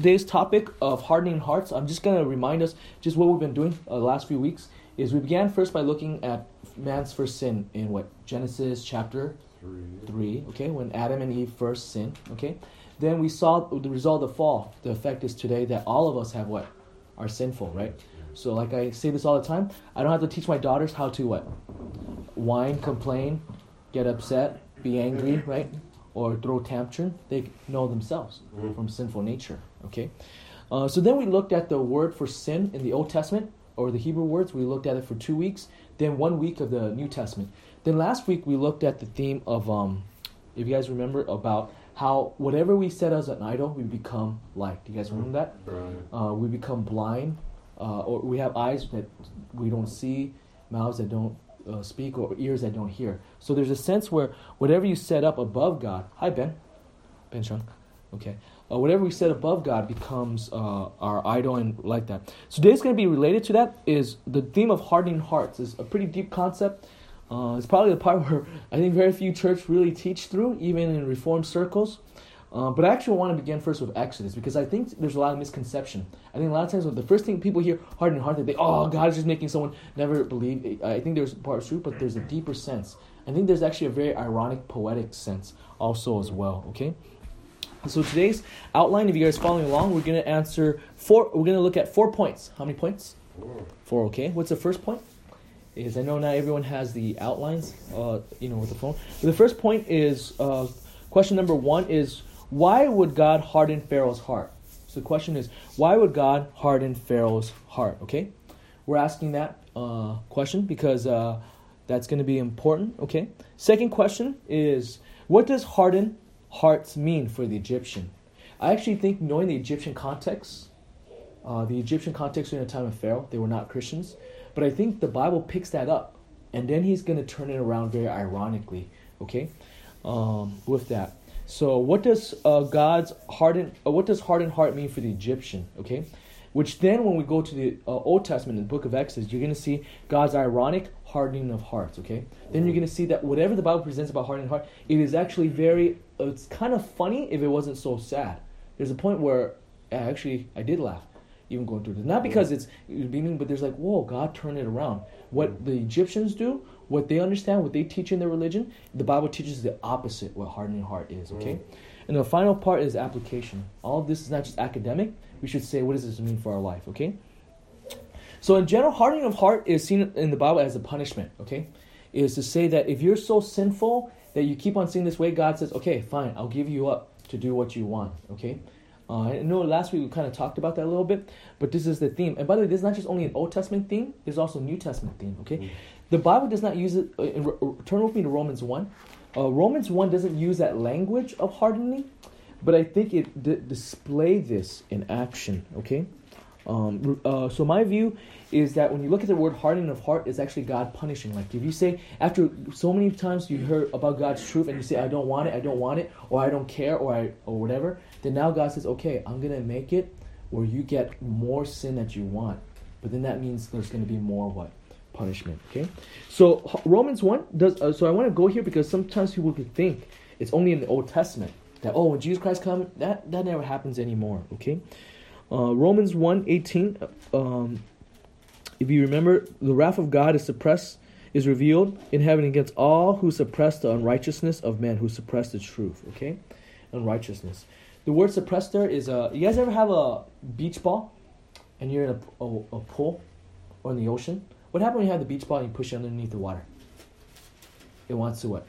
[0.00, 3.52] today's topic of hardening hearts, I'm just going to remind us just what we've been
[3.52, 4.68] doing uh, the last few weeks.
[4.96, 9.84] Is we began first by looking at man's first sin in what Genesis chapter Three.
[10.06, 10.44] three.
[10.48, 12.18] Okay, when Adam and Eve first sinned.
[12.32, 12.56] Okay,
[12.98, 14.74] then we saw the result of the fall.
[14.82, 16.66] The effect is today that all of us have what
[17.18, 17.94] are sinful, right?
[18.32, 20.94] So, like I say this all the time, I don't have to teach my daughters
[20.94, 21.42] how to what
[22.36, 23.42] whine, complain,
[23.92, 25.70] get upset, be angry, right,
[26.14, 27.14] or throw tantrum.
[27.28, 28.74] They know themselves Mhm.
[28.74, 29.58] from sinful nature.
[29.86, 30.10] Okay,
[30.70, 33.90] uh, so then we looked at the word for sin in the Old Testament or
[33.90, 34.52] the Hebrew words.
[34.52, 35.68] We looked at it for two weeks.
[35.98, 37.50] Then one week of the New Testament.
[37.84, 40.04] Then last week we looked at the theme of, um,
[40.56, 44.84] if you guys remember, about how whatever we set as an idol, we become like.
[44.84, 45.56] Do you guys remember that?
[45.66, 45.96] Right.
[46.12, 47.36] Uh, we become blind,
[47.78, 49.08] uh, or we have eyes that
[49.52, 50.34] we don't see,
[50.70, 51.36] mouths that don't
[51.70, 53.20] uh, speak, or ears that don't hear.
[53.38, 56.54] So there's a sense where whatever you set up above God, hi Ben,
[57.30, 57.66] Ben Chung,
[58.14, 58.36] okay,
[58.70, 62.32] uh, whatever we set above God becomes uh, our idol and like that.
[62.48, 63.78] So today's going to be related to that.
[63.86, 66.86] Is the theme of hardening hearts is a pretty deep concept.
[67.30, 70.94] Uh, it's probably the part where I think very few church really teach through, even
[70.94, 71.98] in Reformed circles.
[72.52, 75.20] Uh, but I actually want to begin first with Exodus because I think there's a
[75.20, 76.04] lot of misconception.
[76.34, 78.42] I think a lot of times when the first thing people hear hardening heart, they
[78.42, 80.82] think, oh, God is just making someone never believe.
[80.82, 82.96] I think there's part of truth, but there's a deeper sense.
[83.28, 86.64] I think there's actually a very ironic, poetic sense also as well.
[86.70, 86.94] Okay.
[87.86, 88.42] So today's
[88.74, 91.30] outline, if you guys following along, we're gonna answer four.
[91.32, 92.50] We're gonna look at four points.
[92.58, 93.16] How many points?
[93.40, 93.66] Four.
[93.84, 94.04] Four.
[94.06, 94.28] Okay.
[94.28, 95.00] What's the first point?
[95.74, 98.96] Is I know not everyone has the outlines, uh, you know, with the phone.
[99.20, 100.66] But the first point is uh,
[101.08, 102.20] question number one is
[102.50, 104.52] why would God harden Pharaoh's heart?
[104.86, 107.96] So the question is why would God harden Pharaoh's heart?
[108.02, 108.28] Okay,
[108.84, 111.40] we're asking that uh, question because uh,
[111.86, 113.00] that's going to be important.
[113.00, 113.28] Okay.
[113.56, 116.18] Second question is what does harden
[116.50, 118.10] hearts mean for the Egyptian?
[118.60, 120.68] I actually think knowing the Egyptian context,
[121.44, 124.16] uh, the Egyptian context during the time of Pharaoh, they were not Christians,
[124.54, 126.16] but I think the Bible picks that up,
[126.52, 128.90] and then he's going to turn it around very ironically.
[129.22, 129.50] Okay,
[130.04, 131.16] um, with that.
[131.46, 135.66] So what does uh, God's hardened uh, what does hardened heart mean for the Egyptian?
[135.78, 136.04] Okay,
[136.52, 139.32] which then when we go to the uh, Old Testament in the book of Exodus,
[139.32, 141.98] you're going to see God's ironic hardening of hearts.
[141.98, 144.98] Okay, then you're going to see that whatever the Bible presents about hardening heart, it
[144.98, 145.98] is actually very.
[146.18, 148.38] It's kind of funny if it wasn't so sad.
[148.76, 149.54] There's a point where
[149.92, 151.02] actually I did laugh,
[151.48, 152.04] even going through this.
[152.04, 155.02] Not because it's beaming, but there's like, whoa, God turned it around.
[155.30, 159.28] What the Egyptians do, what they understand, what they teach in their religion, the Bible
[159.28, 161.32] teaches the opposite what hardening heart is.
[161.32, 161.60] Okay, Mm.
[162.08, 163.64] and the final part is application.
[163.82, 165.12] All of this is not just academic.
[165.42, 166.82] We should say, what does this mean for our life?
[166.88, 167.14] Okay.
[168.40, 171.30] So in general, hardening of heart is seen in the Bible as a punishment.
[171.40, 171.68] Okay,
[172.12, 175.30] is to say that if you're so sinful that you keep on seeing this way,
[175.30, 178.12] God says, okay, fine, I'll give you up to do what you want.
[178.32, 178.60] Okay.
[179.08, 181.28] Uh, I know last week we kind of talked about that a little bit,
[181.58, 182.36] but this is the theme.
[182.38, 184.60] And by the way, this is not just only an Old Testament theme; there's also
[184.60, 185.36] a New Testament theme.
[185.40, 185.70] Okay, Mm.
[186.10, 187.08] the Bible does not use it.
[187.18, 188.88] Uh, uh, turn with me to Romans one.
[189.36, 192.04] Uh, Romans one doesn't use that language of hardening,
[192.62, 195.66] but I think it d- display this in action.
[195.78, 196.06] Okay,
[196.66, 198.16] um, uh, so my view
[198.52, 201.34] is that when you look at the word hardening of heart, it's actually God punishing.
[201.34, 204.82] Like if you say after so many times you heard about God's truth and you
[204.82, 207.32] say I don't want it, I don't want it, or I don't care, or I
[207.46, 210.14] or whatever, then now God says, okay, I'm gonna make it
[210.50, 212.58] where you get more sin that you want,
[213.02, 214.70] but then that means there's gonna be more what
[215.12, 215.60] punishment.
[215.70, 215.88] Okay,
[216.28, 217.80] so Romans one does.
[217.80, 220.80] Uh, so I want to go here because sometimes people could think it's only in
[220.80, 224.42] the Old Testament that oh when Jesus Christ comes that that never happens anymore.
[224.54, 224.80] Okay,
[225.52, 226.98] uh, Romans 1, 18,
[227.34, 227.82] um,
[228.78, 230.98] if you remember, the wrath of God is suppressed,
[231.34, 235.58] is revealed in heaven against all who suppress the unrighteousness of men, who suppress the
[235.58, 236.02] truth.
[236.10, 236.38] Okay,
[236.92, 237.64] unrighteousness.
[238.04, 240.22] The word suppress there is uh, you guys ever have a
[240.56, 241.12] beach ball,
[241.80, 243.22] and you're in a, a, a pool
[243.82, 244.44] or in the ocean?
[244.70, 246.62] What happens when you have the beach ball and you push it underneath the water?
[248.08, 248.66] It wants to what?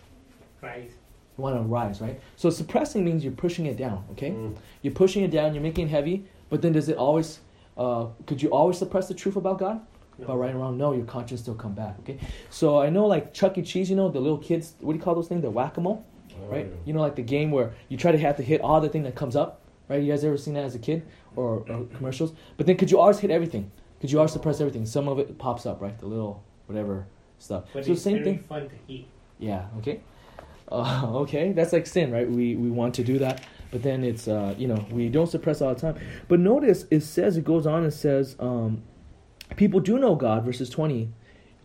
[0.62, 0.92] Right.
[1.38, 2.20] You want to rise, right?
[2.36, 4.04] So suppressing means you're pushing it down.
[4.12, 4.56] Okay, Mm.
[4.82, 5.54] you're pushing it down.
[5.54, 6.26] You're making it heavy.
[6.52, 7.40] But then does it always?
[7.76, 9.82] Uh, could you always suppress the truth about God?
[10.22, 10.78] About right and wrong?
[10.78, 11.96] No, your conscience still come back.
[12.02, 12.20] Okay.
[12.52, 13.64] So I know like Chuck E.
[13.64, 13.90] Cheese.
[13.90, 14.76] You know the little kids.
[14.82, 15.42] What do you call those things?
[15.42, 16.06] The whack a mole,
[16.40, 16.68] Oh, right?
[16.68, 16.76] yeah.
[16.86, 19.02] You know like the game where you try to have to hit all the thing
[19.04, 20.00] that comes up, right?
[20.04, 21.02] You guys ever seen that as a kid
[21.36, 22.34] or, or commercials?
[22.58, 23.72] But then could you always hit everything?
[24.00, 24.86] Could you always suppress everything?
[24.86, 25.98] Some of it pops up, right?
[25.98, 27.08] The little whatever
[27.40, 27.64] stuff.
[27.74, 28.40] But so it's same very thing.
[28.44, 29.08] fun to eat.
[29.40, 29.66] Yeah.
[29.80, 30.02] Okay.
[30.72, 32.30] Uh, okay, that's like sin, right?
[32.32, 35.62] We we want to do that, but then it's uh, you know we don't suppress
[35.62, 36.00] all the time.
[36.28, 38.84] But notice it says it goes on and says um,
[39.56, 41.12] people do know God, verses twenty,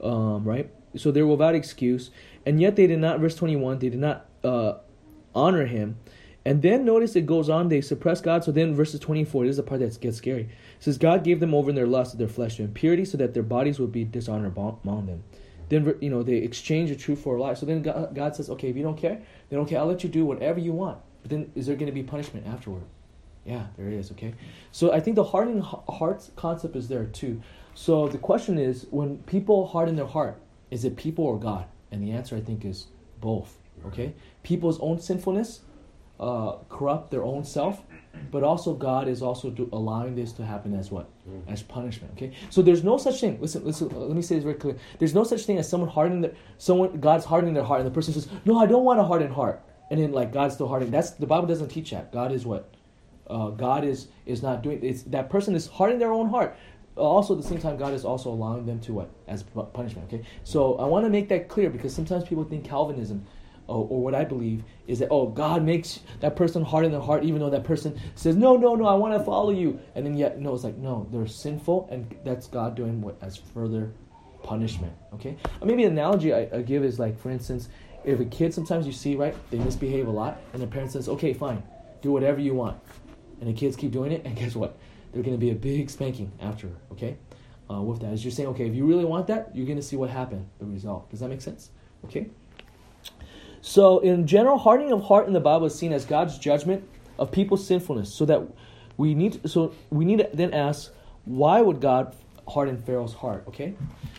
[0.02, 0.70] um, right?
[0.96, 2.10] So they're without excuse,
[2.46, 3.20] and yet they did not.
[3.20, 4.74] Verse twenty one, they did not uh,
[5.34, 5.98] honor Him,
[6.46, 8.44] And then notice it goes on, they suppress God.
[8.44, 10.42] So then verses 24, this is the part that gets scary.
[10.42, 10.48] It
[10.78, 13.34] says, God gave them over in their lust of their flesh to impurity so that
[13.34, 15.24] their bodies would be dishonored among them.
[15.68, 17.54] Then, you know, they exchange the truth for a lie.
[17.54, 20.08] So then God, God says, okay, if you don't care, then okay, I'll let you
[20.08, 20.98] do whatever you want.
[21.26, 22.84] But then is there going to be punishment afterward?
[23.44, 24.32] Yeah, there is, okay?
[24.70, 27.42] So I think the hardening hearts concept is there too.
[27.74, 30.40] So the question is, when people harden their heart,
[30.70, 31.66] is it people or God?
[31.90, 32.86] And the answer, I think, is
[33.20, 34.14] both, okay?
[34.44, 35.62] People's own sinfulness
[36.20, 37.82] uh, corrupt their own self,
[38.30, 41.08] but also God is also do, allowing this to happen as what?
[41.28, 41.42] Mm.
[41.48, 42.12] As punishment.
[42.16, 43.40] Okay, so there's no such thing.
[43.40, 43.90] Listen, listen.
[43.92, 44.76] Uh, let me say this very clear.
[45.00, 47.94] There's no such thing as someone hardening their someone God's hardening their heart, and the
[47.94, 49.60] person says, "No, I don't want a hardened heart,"
[49.90, 50.92] and then like God's still hardening.
[50.92, 52.12] That's the Bible doesn't teach that.
[52.12, 52.74] God is what?
[53.28, 54.82] Uh, God is is not doing.
[54.82, 56.56] It's that person is hardening their own heart.
[56.96, 60.12] Also, at the same time, God is also allowing them to what as punishment.
[60.12, 63.26] Okay, so I want to make that clear because sometimes people think Calvinism
[63.68, 67.00] or, or, what I believe is that oh God makes that person hard in their
[67.00, 70.06] heart even though that person says no no no I want to follow you and
[70.06, 73.92] then yet no it's like no they're sinful and that's God doing what as further
[74.42, 77.68] punishment okay or maybe an analogy I, I give is like for instance
[78.06, 81.08] if a kid sometimes you see right they misbehave a lot and the parent says
[81.08, 81.62] okay fine
[82.02, 82.80] do whatever you want.
[83.40, 84.78] And the kids keep doing it and guess what?
[85.12, 87.16] They're going to be a big spanking after okay?
[87.68, 89.82] Uh, with that as you're saying okay if you really want that you're going to
[89.82, 91.10] see what happened the result.
[91.10, 91.70] Does that make sense?
[92.04, 92.28] Okay?
[93.66, 96.88] So, in general, hardening of heart in the Bible is seen as God's judgment
[97.18, 98.14] of people's sinfulness.
[98.14, 98.42] So that
[98.96, 100.92] we need, so we need to then ask,
[101.24, 102.14] why would God
[102.48, 103.42] harden Pharaoh's heart?
[103.48, 103.74] Okay,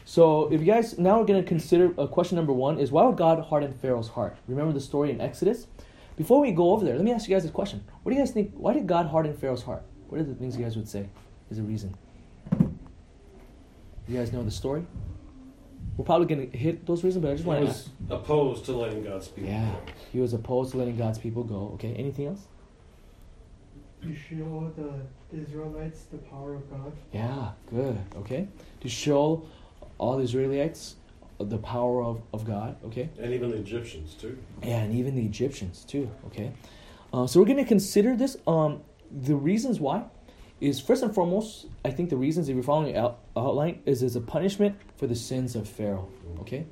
[0.08, 3.04] so if you guys now we're going to consider uh, question number one is why
[3.04, 4.38] would God harden Pharaoh's heart?
[4.48, 5.68] Remember the story in Exodus.
[6.16, 8.22] Before we go over there, let me ask you guys this question: What do you
[8.22, 8.54] guys think?
[8.56, 9.84] Why did God harden Pharaoh's heart?
[10.08, 11.10] What are the things you guys would say
[11.52, 11.94] is a reason?
[14.08, 14.88] You guys know the story?
[15.98, 17.66] We're probably going to hit those reasons, but I just want to.
[17.66, 19.92] He was opposed to letting God's people yeah, go.
[20.14, 21.72] he was opposed to letting God's people go.
[21.74, 22.48] Okay, anything else?
[24.04, 26.94] To show the Israelites the power of God.
[27.12, 27.98] Yeah, good.
[28.16, 28.48] Okay,
[28.80, 29.46] to show
[29.98, 30.96] all the Israelites
[31.40, 32.78] the power of, of God.
[32.86, 34.38] Okay, and even the Egyptians too.
[34.64, 36.10] Yeah, and even the Egyptians too.
[36.28, 36.52] Okay,
[37.14, 38.38] uh, so we're going to consider this.
[38.48, 40.06] Um, the reasons why
[40.60, 44.16] is first and foremost, I think the reasons if you're following out, outline is as
[44.16, 46.10] a punishment for the sins of Pharaoh.
[46.42, 46.66] Okay,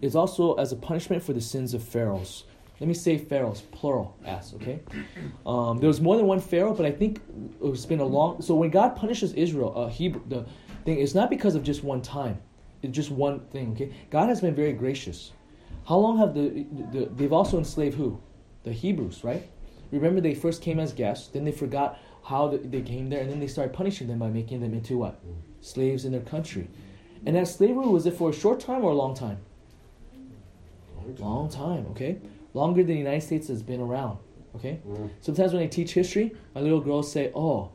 [0.00, 2.44] it's also as a punishment for the sins of pharaohs.
[2.80, 4.54] Let me say pharaohs, plural as.
[4.54, 4.80] Okay,
[5.46, 7.20] um, there was more than one pharaoh, but I think
[7.62, 8.42] it's been a long.
[8.42, 10.44] So when God punishes Israel, uh, Hebrew, the
[10.84, 12.42] thing it's not because of just one time,
[12.90, 13.72] just one thing.
[13.72, 15.32] Okay, God has been very gracious.
[15.86, 18.20] How long have the, the they've also enslaved who?
[18.64, 19.48] The Hebrews, right?
[19.90, 23.40] Remember they first came as guests, then they forgot how they came there, and then
[23.40, 25.20] they started punishing them by making them into what?
[25.60, 26.68] Slaves in their country.
[27.26, 29.38] And that slavery, was it for a short time or a long time?
[31.18, 32.18] Long time, okay?
[32.54, 34.18] Longer than the United States has been around,
[34.56, 34.80] okay?
[35.20, 37.72] Sometimes when I teach history, my little girls say, oh,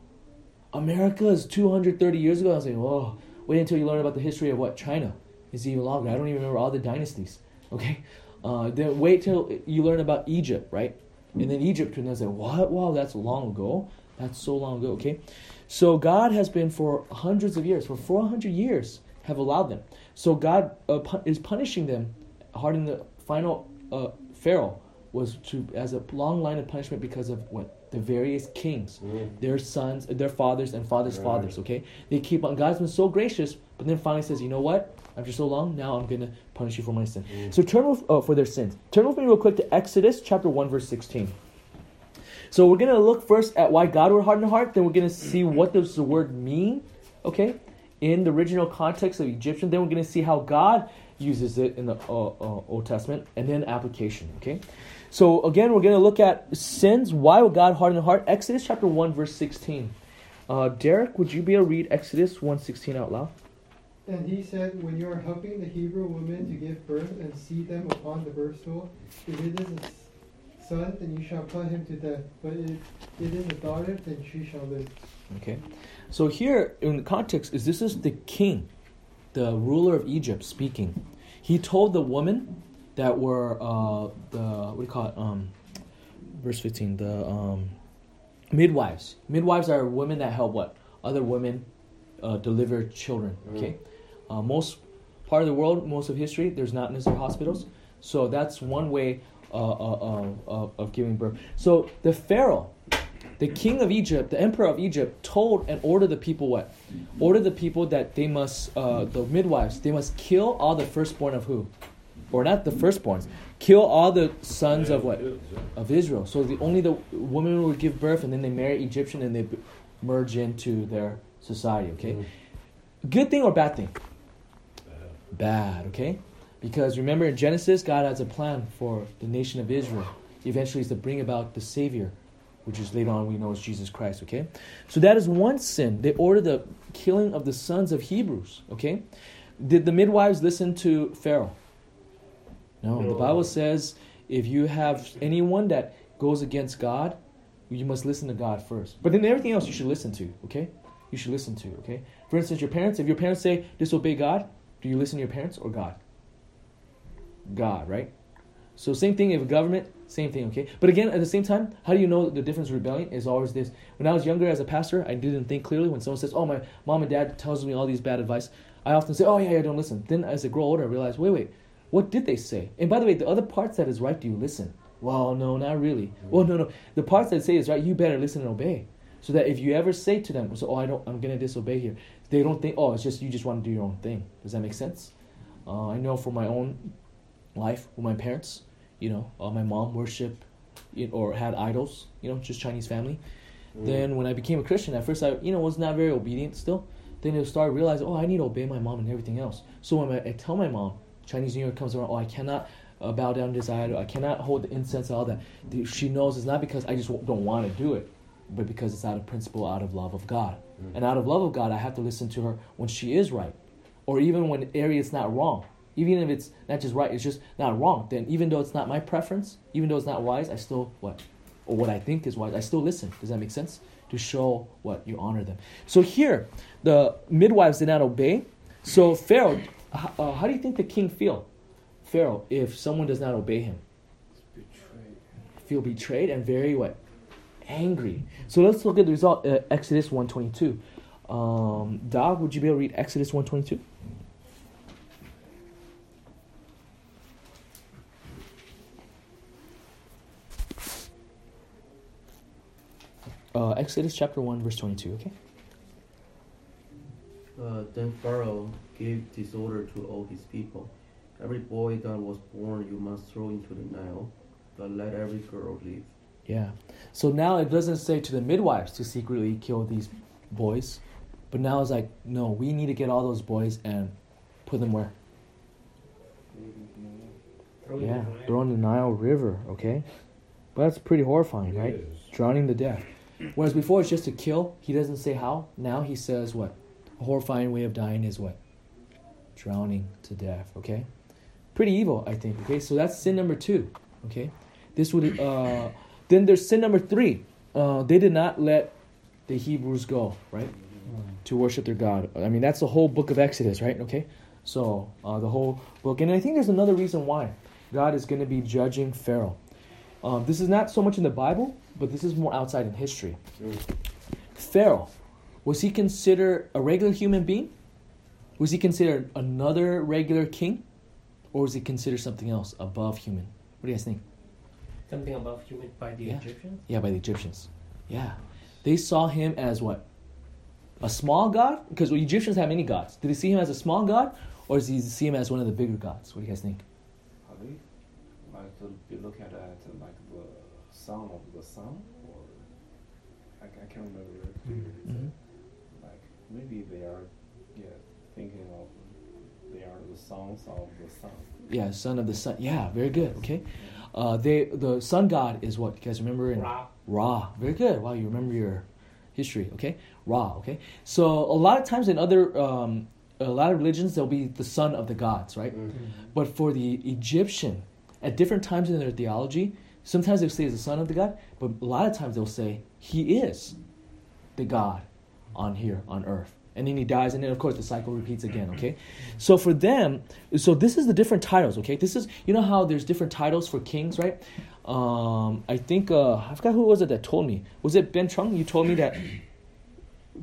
[0.72, 2.56] America is 230 years ago.
[2.56, 3.18] I say, oh,
[3.48, 4.76] wait until you learn about the history of what?
[4.76, 5.12] China
[5.50, 6.10] is even longer.
[6.10, 7.40] I don't even remember all the dynasties,
[7.72, 8.04] okay?
[8.44, 10.94] Uh, then wait till you learn about Egypt, right?
[11.34, 12.70] And then Egypt, and I say, what?
[12.70, 13.90] Wow, that's long ago.
[14.18, 15.20] That's so long ago, okay?
[15.66, 19.80] So God has been for hundreds of years, for 400 years, have allowed them.
[20.14, 22.14] So God uh, pu- is punishing them.
[22.54, 24.80] Hardening the final uh, Pharaoh
[25.12, 29.28] was to as a long line of punishment because of what the various kings, mm.
[29.40, 31.24] their sons, their fathers, and fathers' right.
[31.24, 31.58] fathers.
[31.58, 32.54] Okay, they keep on.
[32.56, 34.94] God's been so gracious, but then finally says, you know what?
[35.16, 37.24] After so long, now I'm gonna punish you for my sin.
[37.24, 37.52] Mm.
[37.52, 38.76] So turn with, uh, for their sins.
[38.90, 41.32] Turn with me real quick to Exodus chapter one, verse sixteen.
[42.50, 44.74] So we're gonna look first at why God would harden heart.
[44.74, 46.82] Then we're gonna see what does the word mean.
[47.24, 47.56] Okay,
[48.00, 49.70] in the original context of Egyptian.
[49.70, 53.48] Then we're gonna see how God uses it in the uh, uh, Old Testament, and
[53.48, 54.30] then application.
[54.36, 54.60] Okay,
[55.10, 57.12] so again, we're gonna look at sins.
[57.12, 58.24] Why would God harden the heart?
[58.26, 59.94] Exodus chapter one, verse sixteen.
[60.48, 63.30] Uh, Derek, would you be able to read Exodus one sixteen out loud?
[64.08, 67.62] And he said, When you are helping the Hebrew woman to give birth and see
[67.62, 68.90] them upon the birth stool,
[69.26, 72.22] if it is a son, then you shall put him to death.
[72.42, 72.78] But if
[73.20, 74.88] it is a daughter, then she shall live.
[75.36, 75.58] Okay.
[76.08, 78.70] So here in the context is this is the king,
[79.34, 81.06] the ruler of Egypt speaking.
[81.42, 82.62] He told the woman
[82.98, 85.14] that were uh, the what do you call it?
[85.16, 85.48] Um,
[86.44, 86.96] verse fifteen.
[86.96, 87.70] The um,
[88.52, 89.16] midwives.
[89.28, 91.64] Midwives are women that help what other women
[92.22, 93.36] uh, deliver children.
[93.36, 93.56] Mm-hmm.
[93.56, 93.72] Okay.
[93.72, 94.32] Mm-hmm.
[94.32, 94.78] Uh, most
[95.26, 97.66] part of the world, most of history, there's not necessarily hospitals.
[98.00, 99.20] So that's one way
[99.52, 101.38] uh, uh, uh, of giving birth.
[101.56, 102.70] So the Pharaoh,
[103.38, 106.74] the king of Egypt, the emperor of Egypt, told and ordered the people what?
[107.20, 111.34] Ordered the people that they must, uh, the midwives, they must kill all the firstborn
[111.34, 111.66] of who?
[112.30, 113.26] Or not the firstborns,
[113.58, 115.38] kill all the sons of what is,
[115.76, 116.26] of Israel.
[116.26, 119.42] So the only the women would give birth, and then they marry Egyptian, and they
[119.42, 119.56] b-
[120.02, 121.90] merge into their society.
[121.92, 122.24] Okay, Mhm.
[123.10, 123.88] good thing or bad thing?
[124.86, 125.38] Bad.
[125.38, 125.86] Bad.
[125.86, 126.18] Okay,
[126.60, 130.04] because remember in Genesis, God has a plan for the nation of Israel.
[130.44, 132.10] Eventually, is to bring about the Savior,
[132.66, 134.22] which is later on we know as Jesus Christ.
[134.22, 134.46] Okay,
[134.88, 136.02] so that is one sin.
[136.02, 138.60] They ordered the killing of the sons of Hebrews.
[138.70, 139.02] Okay,
[139.66, 141.52] did the midwives listen to Pharaoh?
[142.82, 143.94] No, the Bible says
[144.28, 147.16] if you have anyone that goes against God,
[147.70, 149.02] you must listen to God first.
[149.02, 150.68] But then everything else you should listen to, okay?
[151.10, 152.02] You should listen to, okay?
[152.30, 154.48] For instance, your parents, if your parents say disobey God,
[154.80, 155.96] do you listen to your parents or God?
[157.54, 158.12] God, right?
[158.76, 160.68] So same thing if a government, same thing, okay?
[160.80, 163.52] But again, at the same time, how do you know the difference rebellion is always
[163.52, 163.70] this.
[163.96, 165.88] When I was younger as a pastor, I didn't think clearly.
[165.88, 168.50] When someone says, oh, my mom and dad tells me all these bad advice,
[168.86, 170.04] I often say, oh, yeah, yeah, don't listen.
[170.08, 171.50] Then as I grow older, I realize, wait, wait,
[171.90, 172.70] what did they say?
[172.78, 174.74] And by the way, the other parts that is right, do you listen?
[175.00, 176.12] Well, no, not really.
[176.24, 176.70] Well, no, no.
[176.94, 178.88] The parts that say is right, you better listen and obey.
[179.20, 181.38] So that if you ever say to them, so, oh, I don't, I'm going to
[181.38, 181.96] disobey here,
[182.30, 184.24] they don't think, oh, it's just you just want to do your own thing.
[184.42, 185.12] Does that make sense?
[185.66, 186.92] Uh, I know for my own
[187.54, 188.62] life with my parents,
[189.00, 190.44] you know, uh, my mom worship
[191.12, 193.18] or had idols, you know, just Chinese family.
[193.76, 193.86] Mm.
[193.86, 196.56] Then when I became a Christian, at first I, you know, was not very obedient
[196.56, 196.86] still.
[197.20, 199.62] Then I started realizing, oh, I need to obey my mom and everything else.
[199.82, 200.94] So when I, I tell my mom,
[201.28, 202.70] Chinese New Year comes around, oh, I cannot
[203.02, 205.38] uh, bow down to this idol, I cannot hold the incense and all that.
[205.86, 208.10] She knows it's not because I just don't want to do it,
[208.50, 210.56] but because it's out of principle, out of love of God.
[210.82, 210.96] Mm.
[210.96, 213.30] And out of love of God, I have to listen to her when she is
[213.30, 213.54] right,
[214.06, 215.66] or even when area is not wrong.
[215.96, 218.06] Even if it's not just right, it's just not wrong.
[218.08, 221.20] Then even though it's not my preference, even though it's not wise, I still what,
[221.66, 223.12] or what I think is wise, I still listen.
[223.20, 223.80] Does that make sense?
[224.10, 225.58] To show what you honor them.
[225.86, 226.48] So here,
[226.84, 228.44] the midwives did not obey.
[228.84, 229.60] So Pharaoh,
[229.94, 231.46] h- uh, how do you think the king feel?
[232.04, 233.78] Pharaoh, if someone does not obey him,
[235.66, 236.96] feel betrayed and very what,
[237.68, 238.22] angry.
[238.46, 239.44] So let's look at the result.
[239.46, 240.80] Uh, Exodus one twenty two.
[241.32, 243.80] Um, Doug, would you be able to read Exodus one twenty two?
[253.54, 255.32] Uh, Exodus chapter 1, verse 22, okay?
[257.60, 260.88] Uh, then Pharaoh gave this order to all his people
[261.42, 264.28] Every boy that was born you must throw into the Nile,
[264.76, 266.02] but let every girl live.
[266.46, 266.70] Yeah.
[267.12, 270.08] So now it doesn't say to the midwives to secretly kill these
[270.50, 270.98] boys,
[271.50, 274.10] but now it's like, no, we need to get all those boys and
[274.66, 275.12] put them where?
[278.00, 280.02] yeah, throw in the Nile River, okay?
[280.74, 281.94] But that's pretty horrifying, right?
[281.94, 282.18] It is.
[282.32, 283.02] Drowning to death.
[283.54, 285.68] Whereas before it's just to kill, he doesn't say how.
[285.76, 286.74] Now he says what?
[287.20, 288.56] A horrifying way of dying is what?
[289.56, 291.04] Drowning to death, okay?
[291.74, 292.80] Pretty evil, I think, okay?
[292.80, 293.90] So that's sin number two,
[294.26, 294.50] okay?
[294.94, 295.88] This would, uh,
[296.28, 297.44] then there's sin number three.
[297.74, 298.92] Uh, they did not let
[299.46, 300.68] the Hebrews go, right?
[301.44, 302.28] To worship their God.
[302.36, 303.98] I mean, that's the whole book of Exodus, right?
[304.00, 304.26] Okay?
[304.64, 306.20] So, uh, the whole book.
[306.20, 307.50] And I think there's another reason why
[307.92, 309.56] God is going to be judging Pharaoh.
[310.22, 312.92] Um, this is not so much in the Bible, but this is more outside in
[312.92, 313.36] history.
[313.62, 313.78] Mm.
[314.54, 315.08] Pharaoh,
[315.68, 317.68] was he considered a regular human being?
[318.58, 320.82] Was he considered another regular king?
[321.52, 323.44] Or was he considered something else above human?
[323.44, 324.22] What do you guys think?
[325.10, 326.38] Something above human by the Yeah.
[326.38, 326.80] Egyptians?
[326.88, 327.68] Yeah, by the Egyptians.
[328.08, 328.32] Yeah.
[328.82, 330.06] They saw him as what?
[331.02, 331.86] A small god?
[331.90, 333.16] Because well, Egyptians have many gods.
[333.16, 334.34] Did they see him as a small god?
[334.68, 336.34] Or does he see him as one of the bigger gods?
[336.34, 336.78] What do you guys think?
[337.46, 337.76] Probably
[338.54, 340.44] like to be look at it like the
[340.90, 341.92] son of the sun,
[342.26, 342.40] or
[343.60, 344.48] I, I can't remember.
[344.66, 345.30] Mhm.
[346.50, 347.22] Like maybe they are,
[347.76, 347.86] yeah,
[348.34, 348.86] thinking of
[349.72, 351.30] they are the sons of the sun.
[351.70, 352.56] Yeah, son of the sun.
[352.58, 353.36] Yeah, very good.
[353.38, 353.62] Okay.
[354.14, 355.96] Uh, they the sun god is what?
[355.96, 356.86] You guys remember in Ra.
[357.06, 357.48] Ra.
[357.58, 358.00] Very good.
[358.00, 358.84] Wow, you remember your
[359.34, 359.70] history.
[359.74, 360.54] Okay, Ra.
[360.56, 363.08] Okay, so a lot of times in other um,
[363.40, 365.76] a lot of religions there'll be the son of the gods, right?
[365.76, 365.92] Mm.
[366.34, 367.82] But for the Egyptian,
[368.22, 371.38] at different times in their theology, sometimes they'll say he's the son of the God,
[371.60, 373.76] but a lot of times they'll say he is
[374.56, 375.02] the God
[375.58, 376.54] on here on earth.
[376.76, 378.70] And then he dies, and then of course the cycle repeats again.
[378.74, 378.96] Okay,
[379.36, 380.22] so for them,
[380.56, 381.76] so this is the different titles.
[381.78, 384.40] Okay, this is you know how there's different titles for kings, right?
[384.84, 387.64] Um, I think uh, I forgot who was it that told me.
[387.82, 388.56] Was it Ben Chung?
[388.56, 389.16] You told me that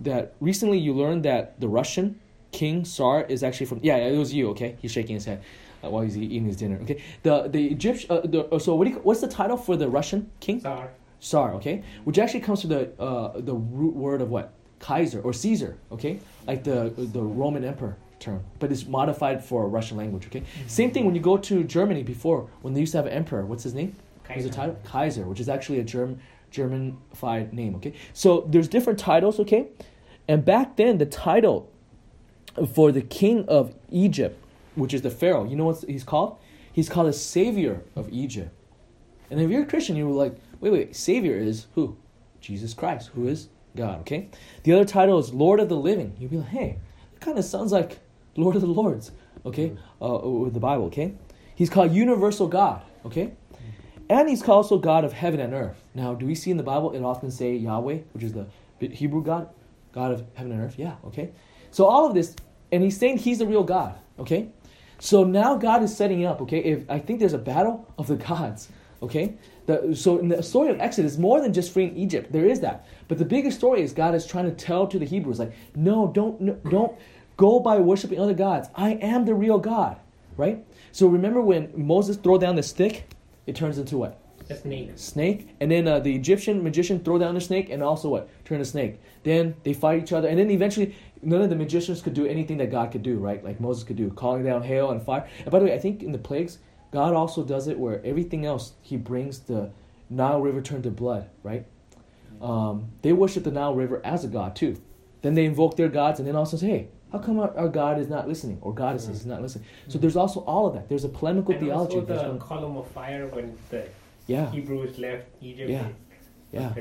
[0.03, 2.19] that recently you learned that the Russian
[2.51, 3.79] king Tsar is actually from.
[3.81, 4.49] Yeah, it was you.
[4.49, 5.41] Okay, he's shaking his head
[5.83, 6.79] uh, while he's eating his dinner.
[6.81, 8.11] Okay, the the Egyptian.
[8.11, 10.59] Uh, the, uh, so what do you, what's the title for the Russian king?
[10.59, 10.89] Tsar.
[11.21, 15.33] Tsar, okay, which actually comes from the uh, the root word of what Kaiser or
[15.33, 20.25] Caesar, okay, like the the Roman emperor term, but it's modified for a Russian language.
[20.27, 20.41] Okay.
[20.41, 20.67] Mm-hmm.
[20.67, 23.45] Same thing when you go to Germany before when they used to have an emperor.
[23.45, 23.95] What's his name?
[24.35, 24.77] Was title?
[24.83, 26.19] Kaiser, which is actually a German
[26.51, 27.75] Germanified name.
[27.75, 27.93] Okay.
[28.13, 29.39] So there's different titles.
[29.39, 29.67] Okay.
[30.27, 31.71] And back then, the title
[32.73, 34.41] for the king of Egypt,
[34.75, 36.37] which is the Pharaoh, you know what he's called?
[36.73, 38.51] He's called the savior of Egypt.
[39.29, 41.95] And if you're a Christian, you were like, wait, wait, savior is who?
[42.41, 44.29] Jesus Christ, who is God, okay?
[44.63, 46.15] The other title is Lord of the Living.
[46.19, 46.77] You'd be like, hey,
[47.13, 47.99] it kind of sounds like
[48.35, 49.11] Lord of the Lords,
[49.45, 49.75] okay?
[50.01, 51.15] Uh, with the Bible, okay?
[51.55, 53.33] He's called Universal God, okay?
[54.09, 55.83] And he's called also God of heaven and earth.
[55.93, 58.47] Now, do we see in the Bible it often say Yahweh, which is the
[58.79, 59.49] Hebrew God,
[59.91, 60.75] God of heaven and earth?
[60.77, 61.31] Yeah, okay?
[61.71, 62.35] So all of this,
[62.71, 64.49] and he's saying he's the real God, okay?
[64.99, 66.59] So now God is setting it up, okay?
[66.59, 68.69] If I think there's a battle of the gods,
[69.01, 69.35] okay?
[69.65, 72.85] The, so in the story of Exodus, more than just freeing Egypt, there is that.
[73.07, 76.07] But the biggest story is God is trying to tell to the Hebrews, like, no,
[76.07, 76.97] don't, no, don't
[77.37, 78.69] go by worshiping other gods.
[78.75, 79.97] I am the real God,
[80.37, 80.65] right?
[80.91, 83.07] So remember when Moses throw down the stick,
[83.45, 84.19] it turns into what?
[84.49, 84.91] A snake.
[84.95, 88.29] Snake, and then uh, the Egyptian magician throw down the snake, and also what?
[88.45, 88.99] Turn a snake.
[89.23, 92.57] Then they fight each other, and then eventually none of the magicians could do anything
[92.57, 93.43] that God could do, right?
[93.43, 95.27] Like Moses could do, calling down hail and fire.
[95.39, 96.59] And by the way, I think in the plagues,
[96.91, 99.71] God also does it where everything else, He brings the
[100.09, 101.65] Nile River turned to blood, right?
[102.45, 104.79] Um, they worship the Nile River as a god too.
[105.23, 107.99] Then they invoke their gods, and then also say, "Hey, how come our, our God
[107.99, 110.87] is not listening, or goddess is not listening?" So there's also all of that.
[110.87, 111.95] There's a polemical and theology.
[111.95, 113.87] Also the one- column of fire when the
[114.27, 115.69] yeah, Hebrews left Egypt.
[115.71, 115.87] Yeah.
[116.51, 116.73] yeah.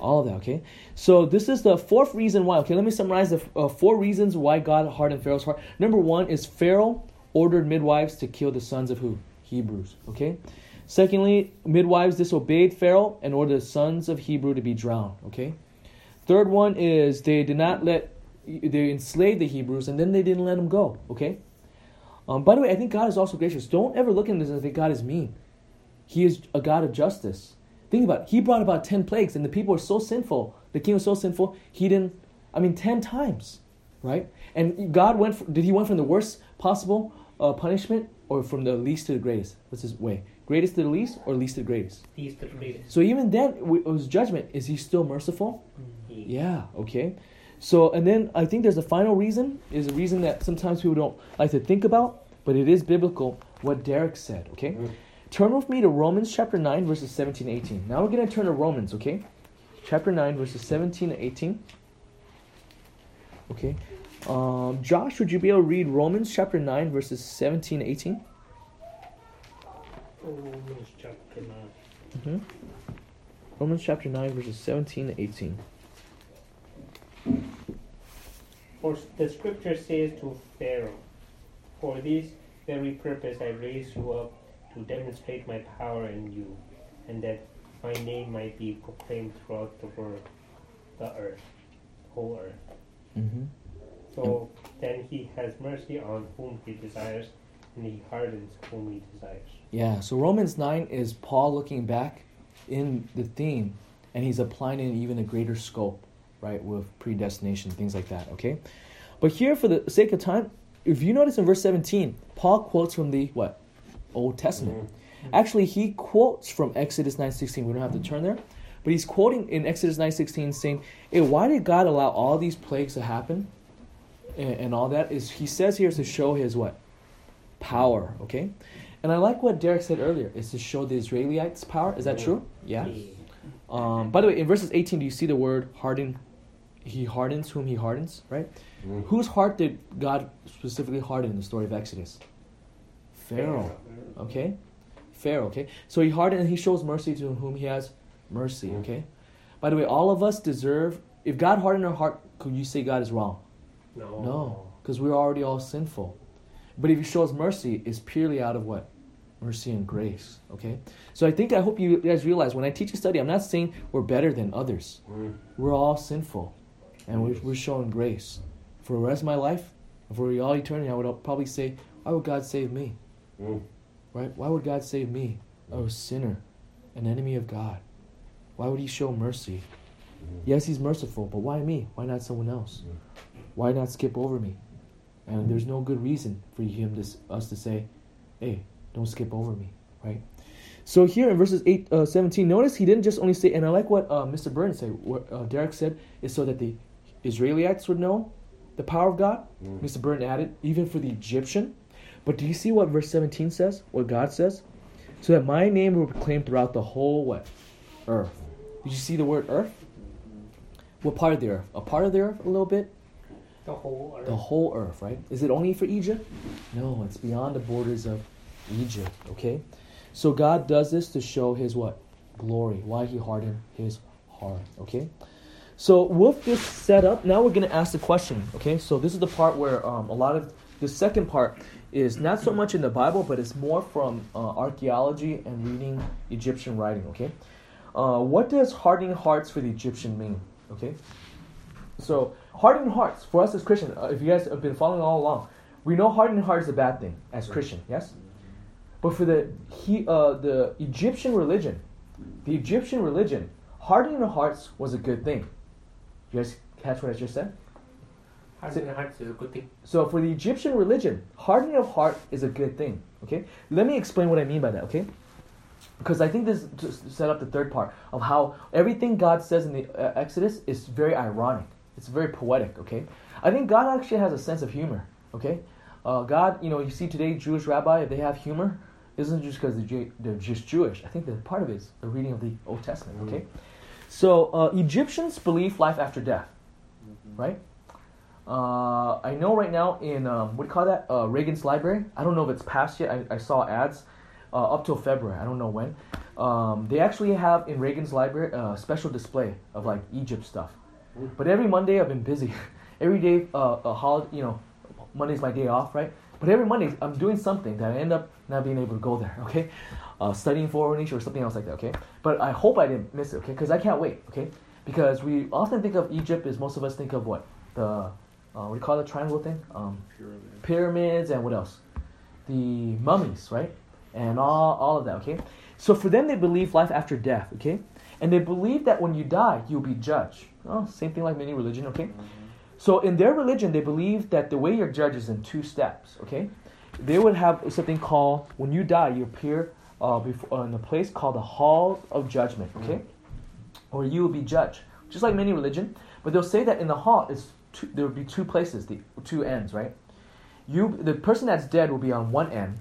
[0.00, 0.62] All of that, okay?
[0.96, 2.58] So this is the fourth reason why.
[2.58, 5.60] Okay, let me summarize the uh, four reasons why God hardened Pharaoh's heart.
[5.78, 9.18] Number one is Pharaoh ordered midwives to kill the sons of who?
[9.44, 10.38] Hebrews, okay?
[10.86, 15.54] Secondly, midwives disobeyed Pharaoh and ordered the sons of Hebrew to be drowned, okay?
[16.26, 18.14] Third one is they did not let,
[18.46, 21.38] they enslaved the Hebrews and then they didn't let them go, okay?
[22.28, 23.66] Um, by the way, I think God is also gracious.
[23.66, 25.34] Don't ever look at this and think God is mean.
[26.06, 27.56] He is a God of justice.
[27.90, 28.28] Think about it.
[28.28, 30.56] He brought about 10 plagues, and the people were so sinful.
[30.72, 32.18] The king was so sinful, he didn't,
[32.54, 33.60] I mean, 10 times,
[34.02, 34.28] right?
[34.54, 38.74] And God went, did he went from the worst possible uh, punishment or from the
[38.74, 39.56] least to the greatest?
[39.68, 40.22] What's his way?
[40.46, 42.06] Greatest to the least or least to the greatest?
[42.16, 42.90] These the greatest.
[42.90, 44.50] So even then, was judgment.
[44.52, 45.64] Is he still merciful?
[46.08, 47.14] He- Yeah, okay.
[47.60, 50.96] So, and then I think there's a final reason, is a reason that sometimes people
[50.96, 54.76] don't like to think about, but it is biblical, what Derek said, okay?
[55.30, 57.84] Turn with me to Romans chapter 9, verses 17 and 18.
[57.88, 59.24] Now we're going to turn to Romans, okay?
[59.86, 61.62] Chapter 9, verses 17 and 18.
[63.52, 63.76] Okay.
[64.28, 68.24] Um, Josh, would you be able to read Romans chapter 9, verses 17 and 18?
[70.24, 71.48] Romans chapter 9.
[72.18, 72.38] Mm-hmm.
[73.58, 75.58] Romans chapter 9, verses 17 to 18.
[78.80, 80.98] For the scripture says to Pharaoh,
[81.80, 82.26] For this
[82.66, 84.32] very purpose I raised you up
[84.74, 86.56] to demonstrate my power in you,
[87.08, 87.46] and that
[87.82, 90.22] my name might be proclaimed throughout the world,
[90.98, 91.42] the earth,
[92.14, 92.76] whole earth.
[93.18, 93.44] Mm-hmm.
[94.14, 97.26] So then he has mercy on whom he desires,
[97.76, 99.48] and he hardens he desires.
[99.70, 102.24] Yeah, so Romans 9 is Paul looking back
[102.68, 103.74] in the theme
[104.14, 106.04] and he's applying it in even a greater scope,
[106.40, 108.58] right, with predestination, things like that, okay?
[109.20, 110.50] But here, for the sake of time,
[110.84, 113.60] if you notice in verse 17, Paul quotes from the what?
[114.14, 114.84] Old Testament.
[114.84, 115.34] Mm-hmm.
[115.34, 117.64] Actually, he quotes from Exodus 9.16.
[117.64, 118.36] We don't have to turn there.
[118.84, 122.94] But he's quoting in Exodus 9.16 saying, hey, why did God allow all these plagues
[122.94, 123.46] to happen?
[124.36, 126.78] And, and all that is, he says here is to show his what?
[127.62, 128.50] Power, okay?
[129.02, 131.94] And I like what Derek said earlier, is to show the Israelites' power.
[131.96, 132.44] Is that true?
[132.64, 132.86] Yeah.
[133.70, 136.18] Um, by the way, in verses 18, do you see the word harden?
[136.84, 138.48] He hardens whom he hardens, right?
[139.06, 142.18] Whose heart did God specifically harden in the story of Exodus?
[143.12, 143.76] Pharaoh.
[144.18, 144.56] Okay?
[145.12, 145.68] Pharaoh, okay?
[145.88, 147.92] So he hardened and he shows mercy to whom he has
[148.30, 149.04] mercy, okay?
[149.60, 152.82] By the way, all of us deserve, if God hardened our heart, could you say
[152.82, 153.38] God is wrong?
[153.94, 154.20] No.
[154.22, 156.18] No, because we're already all sinful.
[156.78, 158.88] But if he shows mercy, it's purely out of what?
[159.40, 160.38] Mercy and grace.
[160.52, 160.78] Okay?
[161.14, 163.42] So I think I hope you guys realize when I teach a study, I'm not
[163.42, 165.00] saying we're better than others.
[165.10, 165.36] Mm.
[165.58, 166.54] We're all sinful.
[167.08, 168.40] And we're, we're showing grace.
[168.82, 169.70] For the rest of my life,
[170.14, 172.96] for all eternity, I would probably say, why would God save me?
[173.40, 173.62] Mm.
[174.12, 174.36] Right?
[174.36, 175.38] Why would God save me?
[175.72, 175.90] a mm.
[175.90, 176.36] sinner,
[176.94, 177.78] an enemy of God.
[178.56, 179.62] Why would he show mercy?
[180.44, 181.88] Yes, he's merciful, but why me?
[181.94, 182.82] Why not someone else?
[183.54, 184.56] Why not skip over me?
[185.26, 187.86] And there's no good reason for him to us to say,
[188.40, 189.72] "Hey, don't skip over me,"
[190.04, 190.20] right?
[190.84, 193.68] So here in verses 8, uh, 17, notice he didn't just only say, and I
[193.68, 194.52] like what uh, Mr.
[194.52, 196.74] Burns said, what uh, Derek said, is so that the
[197.22, 198.32] Israelites would know,
[198.76, 199.46] the power of God.
[199.64, 199.80] Mm.
[199.80, 200.00] Mr.
[200.00, 201.74] Burton added, even for the Egyptian.
[202.24, 203.82] But do you see what verse 17 says?
[203.92, 204.62] What God says?
[205.20, 207.46] So that my name will be proclaimed throughout the whole what?
[208.08, 208.30] Earth.
[208.82, 209.72] Did you see the word earth?
[211.02, 211.64] What part of the earth?
[211.74, 212.92] A part of the earth, a little bit?
[213.64, 214.26] The whole earth.
[214.26, 215.18] The whole earth, right?
[215.30, 216.28] Is it only for Egypt?
[216.72, 218.20] No, it's beyond the borders of
[218.72, 219.60] Egypt, okay?
[220.12, 221.98] So God does this to show his what?
[222.38, 222.76] Glory.
[222.76, 225.08] Why he hardened his heart, okay?
[225.76, 228.78] So with this set up, now we're going to ask the question, okay?
[228.78, 231.58] So this is the part where um, a lot of the second part
[231.92, 236.02] is not so much in the Bible, but it's more from uh, archaeology and reading
[236.30, 237.30] Egyptian writing, okay?
[237.94, 240.40] Uh, what does hardening hearts for the Egyptian mean,
[240.72, 240.94] okay?
[241.98, 245.20] So hardened hearts for us as Christians, uh, if you guys have been following all
[245.20, 245.48] along,
[245.84, 248.12] we know hardened heart is a bad thing as Christian, yes.
[249.00, 251.80] But for the he, uh, the Egyptian religion,
[252.44, 255.48] the Egyptian religion, hardening the hearts was a good thing.
[256.32, 257.52] You guys catch what I just said?
[258.60, 259.68] Hardening the hearts is a good thing.
[259.82, 263.02] So for the Egyptian religion, hardening of heart is a good thing.
[263.24, 264.84] Okay, let me explain what I mean by that.
[264.84, 265.04] Okay,
[265.98, 266.66] because I think this
[267.08, 270.86] set up the third part of how everything God says in the uh, Exodus is
[270.86, 271.66] very ironic.
[271.96, 272.78] It's very poetic.
[272.78, 273.04] Okay,
[273.42, 275.06] I think God actually has a sense of humor.
[275.34, 275.60] Okay,
[276.04, 278.78] uh, God, you know, you see today Jewish rabbi if they have humor,
[279.16, 281.02] isn't just because they're, they're just Jewish.
[281.04, 283.28] I think that part of it is the reading of the Old Testament.
[283.28, 283.46] Okay,
[284.08, 286.48] so uh, Egyptians believe life after death,
[287.36, 287.58] right?
[288.46, 291.06] Uh, I know right now in um, what do you call that?
[291.08, 292.04] Uh, Reagan's library.
[292.16, 293.10] I don't know if it's passed yet.
[293.10, 294.02] I, I saw ads
[294.52, 295.38] uh, up till February.
[295.38, 295.94] I don't know when.
[296.36, 300.72] Um, they actually have in Reagan's library a special display of like Egypt stuff.
[301.36, 302.52] But every Monday I've been busy.
[303.00, 304.60] every day, uh, a holiday, you know,
[305.14, 306.12] Monday's my day off, right?
[306.40, 309.16] But every Monday I'm doing something that I end up not being able to go
[309.16, 309.36] there.
[309.42, 309.68] Okay,
[310.20, 311.72] uh, studying for Niche or something else like that.
[311.72, 313.38] Okay, but I hope I didn't miss it.
[313.38, 314.22] Okay, because I can't wait.
[314.28, 314.48] Okay,
[314.84, 317.44] because we often think of Egypt as most of us think of what
[317.74, 318.10] the
[318.54, 319.60] uh, what do you call the triangle thing?
[319.74, 320.62] Um, Pyramid.
[320.62, 321.78] pyramids and what else?
[322.48, 323.72] The mummies, right?
[324.14, 325.38] And all, all of that, okay?
[325.78, 327.78] So for them, they believe life after death, okay?
[328.20, 330.44] And they believe that when you die, you'll be judged.
[330.68, 332.08] Oh, same thing like many religion, okay?
[332.78, 336.16] So in their religion, they believe that the way you're judged is in two steps,
[336.22, 336.50] okay?
[336.98, 340.78] They would have something called, when you die, you appear uh, before, uh, in a
[340.78, 343.02] place called the Hall of Judgment, okay?
[343.90, 344.80] Or you will be judged.
[345.08, 345.96] Just like many religion.
[346.22, 348.98] But they'll say that in the hall, is two, there will be two places, the
[349.24, 349.94] two ends, right?
[350.68, 352.78] You, the person that's dead will be on one end,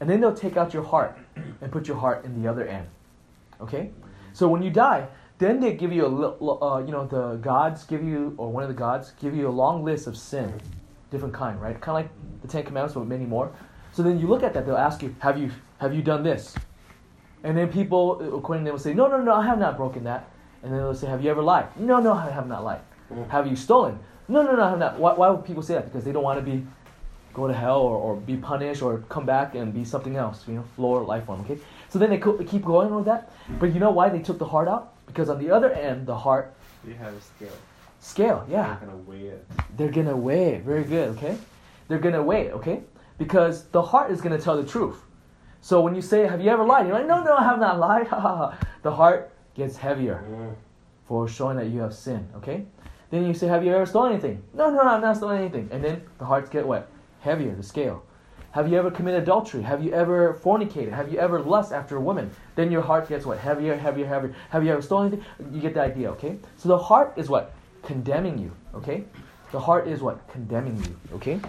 [0.00, 1.18] and then they'll take out your heart
[1.60, 2.88] and put your heart in the other end.
[3.60, 3.90] Okay,
[4.32, 5.06] so when you die,
[5.40, 8.52] then they give you a, li- li- uh, you know, the gods give you, or
[8.52, 10.52] one of the gods give you a long list of sin,
[11.10, 11.80] different kind, right?
[11.80, 13.50] Kind of like the Ten Commandments, but many more.
[13.92, 16.54] So then you look at that, they'll ask you, have you, have you done this?
[17.42, 20.04] And then people, according to them, will say, no, no, no, I have not broken
[20.04, 20.30] that.
[20.62, 21.74] And then they'll say, have you ever lied?
[21.78, 22.82] No, no, I have not lied.
[23.30, 23.98] Have you stolen?
[24.28, 24.98] No, no, no, I have not.
[25.00, 25.86] Why, why would people say that?
[25.86, 26.64] Because they don't want to be
[27.32, 30.54] go to hell or, or be punished or come back and be something else, you
[30.54, 31.40] know, floor life form.
[31.40, 33.32] Okay, so then they co- keep going with that.
[33.58, 34.92] But you know why they took the heart out?
[35.12, 37.56] Because on the other end, the heart They have a scale.
[38.00, 38.44] scale.
[38.48, 39.46] Yeah, They're gonna weigh it.
[39.76, 40.62] they're gonna weigh it.
[40.62, 41.08] Very good.
[41.16, 41.36] Okay,
[41.88, 42.52] they're gonna weigh it.
[42.54, 42.82] Okay,
[43.18, 45.02] because the heart is gonna tell the truth.
[45.60, 47.78] So when you say, "Have you ever lied?" You're like, "No, no, I have not
[47.78, 48.06] lied."
[48.82, 50.24] the heart gets heavier
[51.06, 52.28] for showing that you have sinned.
[52.36, 52.64] Okay.
[53.10, 55.68] Then you say, "Have you ever stolen anything?" No, no, no, I'm not stolen anything.
[55.72, 56.88] And then the hearts get what?
[57.20, 58.02] Heavier, the scale.
[58.52, 59.62] Have you ever committed adultery?
[59.62, 60.90] Have you ever fornicated?
[60.92, 62.32] Have you ever lust after a woman?
[62.56, 63.38] Then your heart gets what?
[63.38, 64.34] Heavier, heavier, heavier.
[64.48, 65.54] Have you ever stolen anything?
[65.54, 66.36] You get the idea, okay?
[66.56, 67.54] So the heart is what?
[67.84, 69.04] Condemning you, okay?
[69.52, 70.26] The heart is what?
[70.28, 71.40] Condemning you, okay?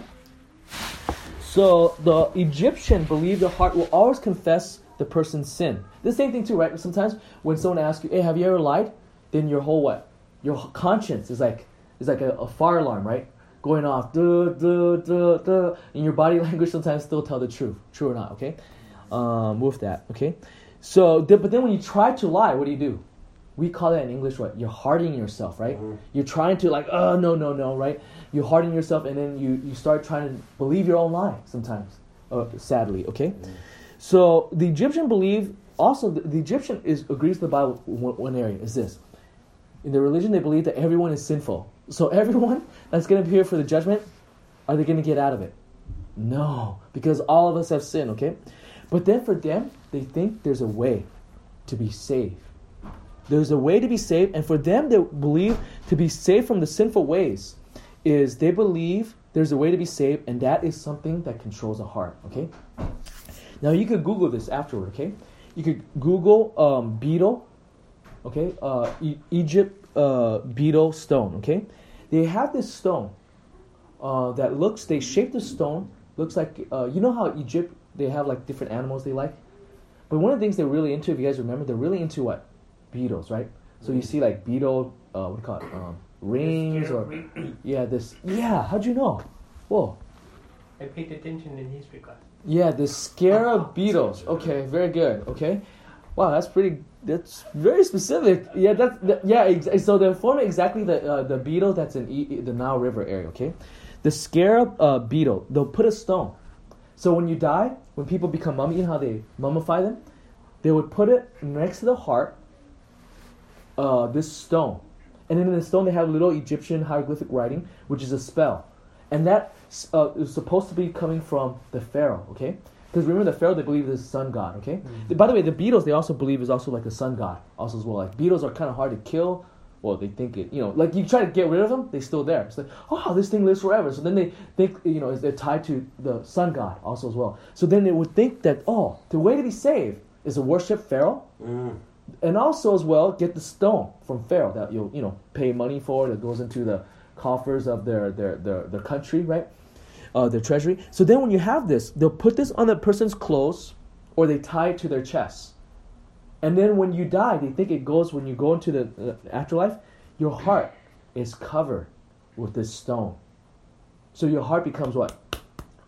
[1.40, 5.84] So the Egyptian believed the heart will always confess the person's sin.
[6.04, 6.78] The same thing too, right?
[6.78, 8.92] Sometimes when someone asks you, "Hey, have you ever lied?"
[9.32, 10.08] Then your whole what?
[10.42, 11.66] Your conscience is like
[11.98, 13.26] is like a, a fire alarm, right?
[13.62, 15.76] Going off, duh, duh, duh, duh.
[15.94, 18.56] And your body language sometimes still tell the truth, true or not, okay?
[19.10, 20.34] Um, with that, okay?
[20.80, 23.02] So, but then when you try to lie, what do you do?
[23.56, 24.58] We call that in English what?
[24.58, 25.78] You're hardening yourself, right?
[26.12, 28.00] You're trying to like, oh no, no, no, right?
[28.32, 32.00] You harden yourself, and then you you start trying to believe your own lie sometimes.
[32.30, 33.34] Uh, sadly, okay.
[33.98, 37.82] So the Egyptian believe also the, the Egyptian is agrees with the Bible.
[37.84, 38.98] One, one area is this:
[39.84, 41.71] in their religion, they believe that everyone is sinful.
[41.88, 44.02] So everyone that's going to appear for the judgment,
[44.68, 45.52] are they going to get out of it?
[46.16, 48.10] No, because all of us have sin.
[48.10, 48.36] Okay,
[48.90, 51.04] but then for them, they think there's a way
[51.66, 52.36] to be saved.
[53.28, 56.60] There's a way to be saved, and for them, they believe to be saved from
[56.60, 57.56] the sinful ways
[58.04, 61.78] is they believe there's a way to be saved, and that is something that controls
[61.78, 62.16] the heart.
[62.26, 62.48] Okay.
[63.62, 64.88] Now you could Google this afterward.
[64.88, 65.12] Okay,
[65.54, 67.46] you could Google um, beetle.
[68.26, 71.34] Okay, uh, e- Egypt uh, beetle stone.
[71.36, 71.64] Okay,
[72.10, 73.10] they have this stone
[74.00, 74.84] uh, that looks.
[74.84, 75.90] They shape the stone.
[76.16, 79.34] Looks like uh, you know how Egypt they have like different animals they like.
[80.08, 82.22] But one of the things they're really into, if you guys remember, they're really into
[82.22, 82.46] what
[82.90, 83.48] beetles, right?
[83.80, 87.12] So you see like beetle, uh, what do you call it, um, rings or
[87.64, 88.66] yeah, this yeah.
[88.66, 89.22] How'd you know?
[89.68, 89.96] Whoa.
[90.80, 92.16] I paid attention in history class.
[92.44, 94.26] Yeah, the scarab beetles.
[94.26, 95.26] Okay, very good.
[95.28, 95.60] Okay,
[96.16, 96.84] wow, that's pretty.
[97.04, 98.46] That's very specific.
[98.54, 99.44] Yeah, that's that, yeah.
[99.44, 103.04] Ex- so they're forming exactly the uh, the beetle that's in e- the Nile River
[103.06, 103.28] area.
[103.28, 103.52] Okay,
[104.02, 105.46] the scarab uh, beetle.
[105.50, 106.32] They'll put a stone.
[106.96, 109.98] So when you die, when people become mummy, you know how they mummify them?
[110.62, 112.36] They would put it next to the heart.
[113.78, 114.78] Uh, this stone,
[115.30, 118.66] and then in the stone they have little Egyptian hieroglyphic writing, which is a spell,
[119.10, 119.54] and that
[119.94, 122.24] uh, is supposed to be coming from the pharaoh.
[122.32, 122.58] Okay,
[122.92, 124.56] because remember the pharaoh they believe is the sun god.
[124.58, 124.80] Okay,
[125.14, 127.78] by the way, the beetles they also believe is also like a sun god also
[127.78, 127.96] as well.
[127.96, 129.46] Like beetles are kind of hard to kill.
[129.80, 132.00] Well, they think it, you know, like you try to get rid of them, they're
[132.00, 132.42] still there.
[132.42, 133.92] It's like, oh, this thing lives forever.
[133.92, 137.36] So then they think, you know, they're tied to the sun god also as well.
[137.54, 140.88] So then they would think that, oh, the way to be saved is to worship
[140.88, 141.74] Pharaoh, Mm.
[142.22, 145.80] and also as well get the stone from Pharaoh that you'll, you know, pay money
[145.80, 146.82] for that goes into the
[147.16, 149.48] coffers of their their their, their country, right?
[150.14, 150.76] Uh, their treasury.
[150.90, 153.74] So then when you have this, they'll put this on the person's clothes,
[154.14, 155.54] or they tie it to their chest.
[156.42, 159.14] And then when you die, they think it goes when you go into the uh,
[159.30, 159.78] afterlife,
[160.18, 160.74] your heart
[161.14, 161.86] is covered
[162.36, 163.14] with this stone.
[164.12, 165.16] So your heart becomes what?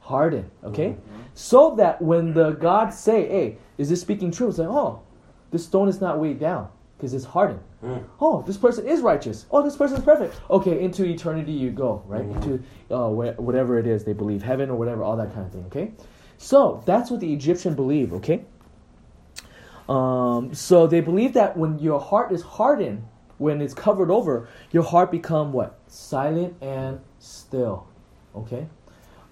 [0.01, 0.97] Hardened, okay?
[1.35, 4.49] So that when the gods say, hey, is this speaking true?
[4.49, 5.03] It's like, oh,
[5.51, 6.71] this stone is not weighed down
[7.05, 7.61] because it's hardened.
[7.85, 8.03] Mm.
[8.19, 9.45] Oh, this person is righteous.
[9.51, 10.41] Oh, this person is perfect.
[10.49, 12.27] Okay, into eternity you go, right?
[12.27, 12.37] Mhm.
[12.37, 15.53] Into uh, where, whatever it is they believe, heaven or whatever, all that kind of
[15.53, 15.93] thing, okay?
[16.39, 18.47] So that's what the Egyptian believe, okay?
[19.87, 23.05] Um, so they believe that when your heart is hardened,
[23.37, 25.79] when it's covered over, your heart become what?
[25.89, 27.87] Silent and still.
[28.35, 28.67] Okay?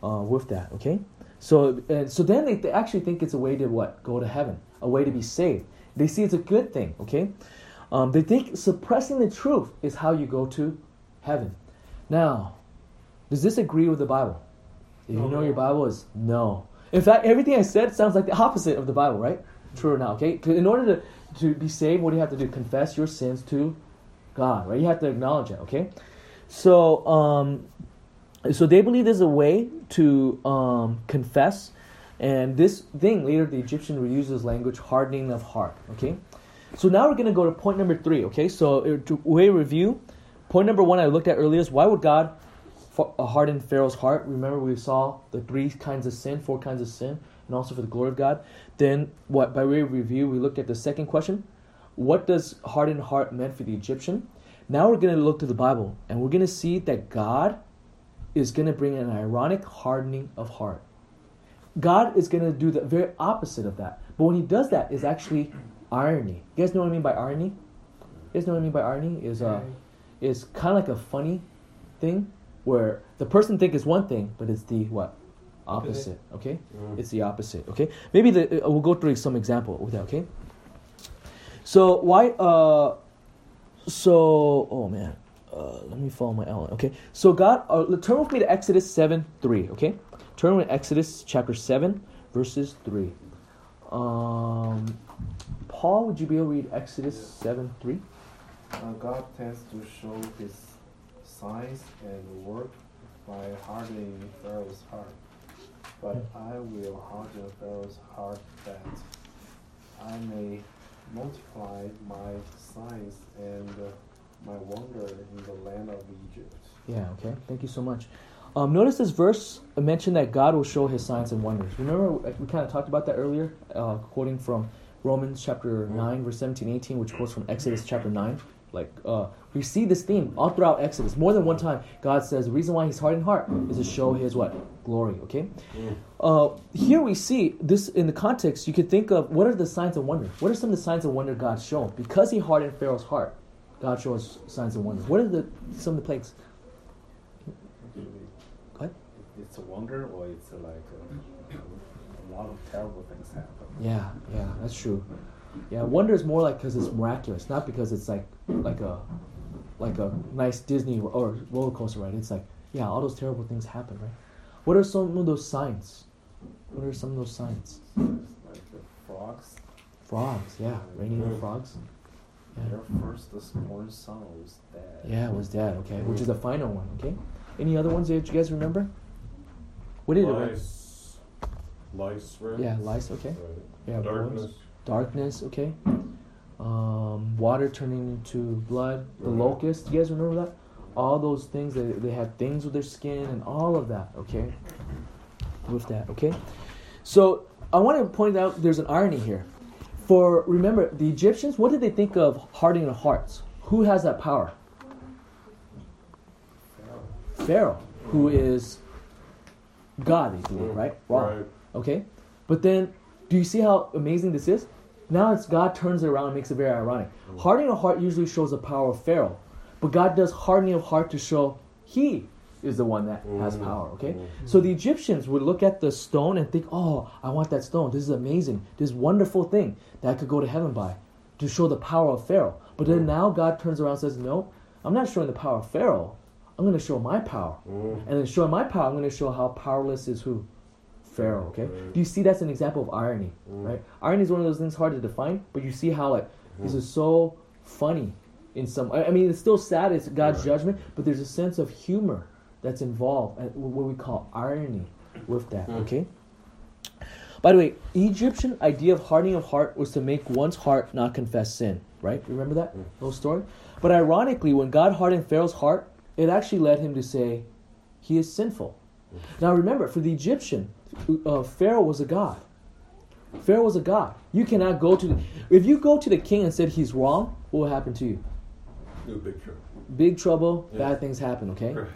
[0.04, 0.98] Uh, with that, okay?
[1.38, 4.02] So and so then they, they actually think it's a way to what?
[4.02, 4.60] Go to heaven.
[4.82, 5.64] A way to be saved.
[5.96, 7.28] They see it's a good thing, okay?
[7.92, 10.78] Um, they think suppressing the truth is how you go to
[11.20, 11.54] heaven.
[12.08, 12.54] Now,
[13.28, 14.42] does this agree with the Bible?
[15.08, 16.66] If you know your Bible is no.
[16.90, 19.40] In fact, everything I said sounds like the opposite of the Bible, right?
[19.76, 20.22] True or not?
[20.22, 20.40] okay?
[20.44, 21.02] In order to,
[21.40, 22.48] to be saved, what do you have to do?
[22.48, 23.76] Confess your sins to
[24.34, 24.80] God, right?
[24.80, 25.58] You have to acknowledge it.
[25.60, 25.90] Okay.
[26.48, 27.66] So, um,
[28.52, 31.72] so they believe there's a way to um, confess,
[32.18, 35.76] and this thing later the Egyptian reuses language, hardening of heart.
[35.92, 36.16] Okay.
[36.76, 38.24] So now we're going to go to point number three.
[38.26, 38.48] Okay.
[38.48, 40.00] So uh, to way review,
[40.48, 42.34] point number one I looked at earlier is why would God
[42.98, 44.24] uh, harden Pharaoh's heart?
[44.26, 47.82] Remember we saw the three kinds of sin, four kinds of sin, and also for
[47.82, 48.44] the glory of God.
[48.78, 49.54] Then what?
[49.54, 51.44] By way of review, we looked at the second question.
[51.94, 54.26] What does hardened heart meant for the Egyptian?
[54.68, 57.58] Now we're going to look to the Bible, and we're going to see that God
[58.34, 60.82] is going to bring an ironic hardening of heart.
[61.78, 64.00] God is going to do the very opposite of that.
[64.16, 65.52] But when he does that, is actually
[65.92, 66.42] irony.
[66.56, 67.52] You guys know what I mean by irony?
[68.32, 69.24] You guys know what I mean by irony?
[69.24, 69.60] Is uh,
[70.20, 71.40] is kind of like a funny
[72.00, 72.32] thing
[72.64, 75.14] where the person think is one thing, but it's the what
[75.66, 76.18] opposite.
[76.34, 76.98] Okay, Mm.
[76.98, 77.68] it's the opposite.
[77.68, 80.02] Okay, maybe the uh, we'll go through some example with that.
[80.02, 80.24] Okay,
[81.64, 82.94] so why uh,
[83.86, 85.14] so oh man,
[85.52, 86.72] uh, let me follow my outline.
[86.72, 89.68] Okay, so God, uh, turn with me to Exodus seven three.
[89.70, 89.94] Okay,
[90.36, 92.00] turn with Exodus chapter seven
[92.32, 93.12] verses three.
[93.90, 94.96] Um,
[95.68, 97.98] Paul, would you be able to read Exodus seven three?
[98.72, 100.54] Uh, God tends to show his
[101.24, 102.70] signs and work
[103.26, 105.12] by hardening Pharaoh's heart.
[106.00, 108.80] But I will harden Pharaoh's heart that
[110.04, 110.60] I may
[111.14, 113.90] multiply my signs and uh,
[114.46, 116.54] my wonder in the land of Egypt.
[116.88, 117.34] Yeah, okay.
[117.46, 118.06] Thank you so much.
[118.56, 121.72] Um, notice this verse mentioned that God will show his signs and wonders.
[121.78, 124.68] Remember, we kind of talked about that earlier, uh, quoting from
[125.04, 128.40] Romans chapter 9, verse 17, 18, which quotes from Exodus chapter 9.
[128.72, 131.16] Like, uh, we see this theme all throughout Exodus.
[131.16, 134.14] More than one time, God says the reason why he's hardened heart is to show
[134.14, 134.54] his what?
[134.84, 135.46] Glory, okay?
[135.76, 135.96] Mm.
[136.18, 138.66] Uh, here we see this in the context.
[138.66, 140.30] You could think of what are the signs of wonder?
[140.40, 141.92] What are some of the signs of wonder God shown?
[141.96, 143.34] Because he hardened Pharaoh's heart,
[143.80, 145.02] God shows signs of wonder.
[145.02, 146.34] What are the some of the plagues?
[148.78, 148.94] What?
[149.38, 150.74] It's a wonder, or it's like
[151.52, 151.56] uh,
[152.32, 153.66] a lot of terrible things happen.
[153.80, 155.04] Yeah, yeah, that's true.
[155.70, 158.98] Yeah, wonder is more like because it's miraculous, not because it's like like a
[159.78, 162.14] like a nice Disney or roller coaster ride.
[162.14, 164.10] It's like yeah, all those terrible things happen, right?
[164.64, 166.04] What are some of those signs?
[166.70, 167.80] What are some of those signs?
[167.96, 168.06] Like
[168.72, 169.56] the frogs,
[170.06, 171.38] Frogs, yeah, raining Mhm.
[171.40, 171.76] frogs.
[172.56, 173.30] their first
[173.66, 175.10] born son was dead.
[175.10, 175.76] Yeah, it was dead.
[175.78, 176.88] Okay, which is the final one.
[176.98, 177.14] Okay,
[177.58, 178.88] Any other ones that you guys remember?
[180.06, 180.58] What did it?
[181.94, 182.58] Lice, right?
[182.58, 183.10] Yeah, lice.
[183.10, 183.30] Okay.
[183.30, 183.62] Right.
[183.86, 184.04] Yeah, boils.
[184.04, 184.52] Darkness.
[184.84, 185.42] darkness.
[185.44, 185.72] Okay.
[186.60, 189.06] Um, water turning into blood.
[189.20, 189.38] The Right.
[189.38, 189.90] locust.
[189.90, 190.52] You guys remember that?
[190.96, 191.74] All those things.
[191.74, 194.10] They they had things with their skin and all of that.
[194.16, 194.52] Okay.
[195.68, 196.08] With that.
[196.10, 196.32] Okay.
[197.04, 199.44] So I want to point out there's an irony here.
[200.06, 203.42] For remember the Egyptians, what did they think of hardening their hearts?
[203.62, 204.52] Who has that power?
[206.76, 207.78] Pharaoh, Pharaoh
[208.08, 208.78] who is
[210.04, 210.94] God, they believe, right?
[211.08, 211.46] Right.
[211.74, 212.04] Okay?
[212.46, 212.92] But then,
[213.28, 214.66] do you see how amazing this is?
[215.10, 217.10] Now it's God turns it around and makes it very ironic.
[217.38, 219.36] Hardening of heart usually shows the power of Pharaoh,
[219.80, 222.28] but God does hardening of heart to show He
[222.62, 223.64] is the one that has Mhm.
[223.64, 223.88] power.
[223.94, 224.12] Okay?
[224.14, 224.26] Mhm.
[224.46, 227.90] So the Egyptians would look at the stone and think, "Oh, I want that stone.
[227.90, 228.62] This is amazing.
[228.78, 230.94] This wonderful thing that I could go to heaven by,"
[231.38, 232.54] to show the power of Pharaoh.
[232.76, 234.46] But then now God turns around and says, "No,
[234.84, 236.12] I'm not showing the power of Pharaoh.
[236.58, 237.98] I'm going to show my power." Mm.
[238.06, 240.44] And then showing my power, I'm going to show how powerless is who?
[241.12, 241.64] Pharaoh, okay?
[241.64, 241.92] Right.
[241.92, 243.66] Do you see that's an example of irony, Mm.
[243.68, 243.82] right?
[244.00, 246.28] Irony is one of those things hard to define, but you see how like
[246.60, 248.12] this is so funny
[248.54, 250.46] in some I I mean it's still sad, it's God's Right.
[250.46, 252.26] judgment, but there's a sense of humor
[252.62, 254.86] that's involved and what we call irony
[255.26, 255.80] with that, Mm.
[255.82, 256.06] okay?
[257.42, 261.12] By the way, Egyptian idea of hardening of heart was to make one's heart not
[261.12, 262.22] confess sin, right?
[262.28, 262.84] Remember that Mm.
[263.00, 263.42] little story?
[263.80, 267.42] But ironically, when God hardened Pharaoh's heart, it actually led him to say,
[268.00, 268.76] he is sinful.
[269.40, 270.68] Now remember, for the Egyptian,
[271.26, 272.40] uh, Pharaoh was a god.
[273.42, 274.14] Pharaoh was a god.
[274.32, 275.18] You cannot go to the,
[275.50, 278.24] if you go to the king and said he's wrong, what will happen to you?
[279.06, 279.56] New picture.
[279.96, 280.78] Big trouble, Yeah.
[280.78, 281.72] bad things happen, okay?
[281.74, 281.86] Right.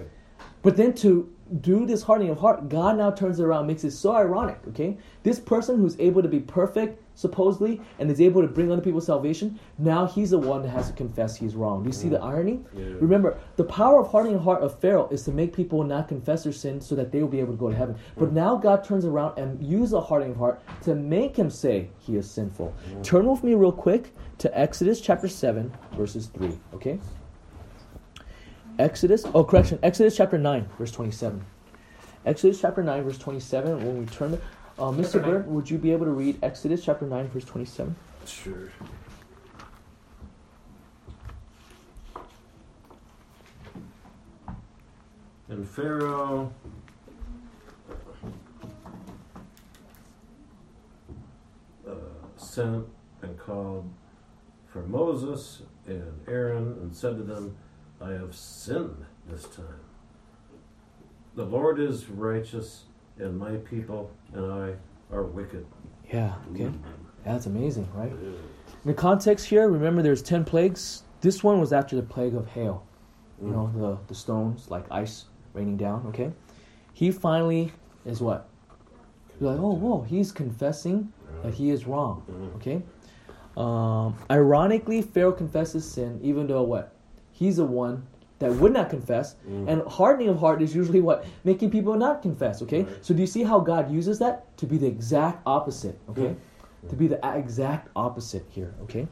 [0.62, 3.92] But then to do this hardening of heart, God now turns it around, makes it
[3.92, 4.98] so ironic, okay?
[5.22, 9.00] This person who's able to be perfect, supposedly, and is able to bring other people
[9.00, 11.82] salvation, now he's the one that has to confess he's wrong.
[11.82, 12.24] Do you see the mm.
[12.24, 12.64] irony?
[12.74, 12.86] Yeah.
[12.98, 16.42] Remember, the power of hardening the heart of Pharaoh is to make people not confess
[16.42, 17.94] their sin so that they will be able to go to heaven.
[17.94, 18.00] Mm.
[18.18, 21.90] But now God turns around and uses a hardening of heart to make him say
[22.00, 22.74] he is sinful.
[22.90, 23.04] Mm.
[23.04, 26.98] Turn with me real quick to Exodus chapter 7, verses 3, okay?
[28.78, 31.44] Exodus, oh, correction, Exodus chapter 9, verse 27.
[32.24, 33.84] Exodus chapter 9, verse 27.
[33.84, 34.40] When we turn, to-
[34.78, 35.22] uh, Mr.
[35.22, 37.96] Bird, would you be able to read Exodus chapter 9, verse 27?
[38.26, 38.68] Sure.
[45.48, 46.52] And Pharaoh
[51.88, 51.92] uh,
[52.36, 52.86] sent
[53.22, 53.90] and called
[54.66, 57.56] for Moses and Aaron and said to them,
[58.00, 59.80] I have sinned this time.
[61.34, 62.84] The Lord is righteous,
[63.18, 64.74] and my people and I
[65.12, 65.66] are wicked.
[66.12, 66.70] Yeah, okay.
[67.24, 68.10] That's amazing, right?
[68.12, 68.36] In
[68.84, 71.02] the context here, remember there's 10 plagues.
[71.20, 72.86] This one was after the plague of hail.
[73.42, 76.30] You know, the, the stones, like ice raining down, okay?
[76.94, 77.72] He finally
[78.06, 78.48] is what?
[79.40, 82.56] You're like, oh, whoa, he's confessing that he is wrong, Mhm.
[82.56, 82.82] okay?
[83.58, 86.94] Um, ironically, Pharaoh confesses sin, even though what?
[87.38, 88.06] He's the one
[88.38, 89.36] that would not confess.
[89.46, 89.68] Mm.
[89.68, 91.26] And hardening of heart is usually what?
[91.44, 92.82] Making people not confess, okay?
[92.82, 93.04] Right.
[93.04, 94.56] So do you see how God uses that?
[94.56, 96.34] To be the exact opposite, okay?
[96.82, 96.88] Yeah.
[96.88, 99.06] To be the exact opposite here, okay?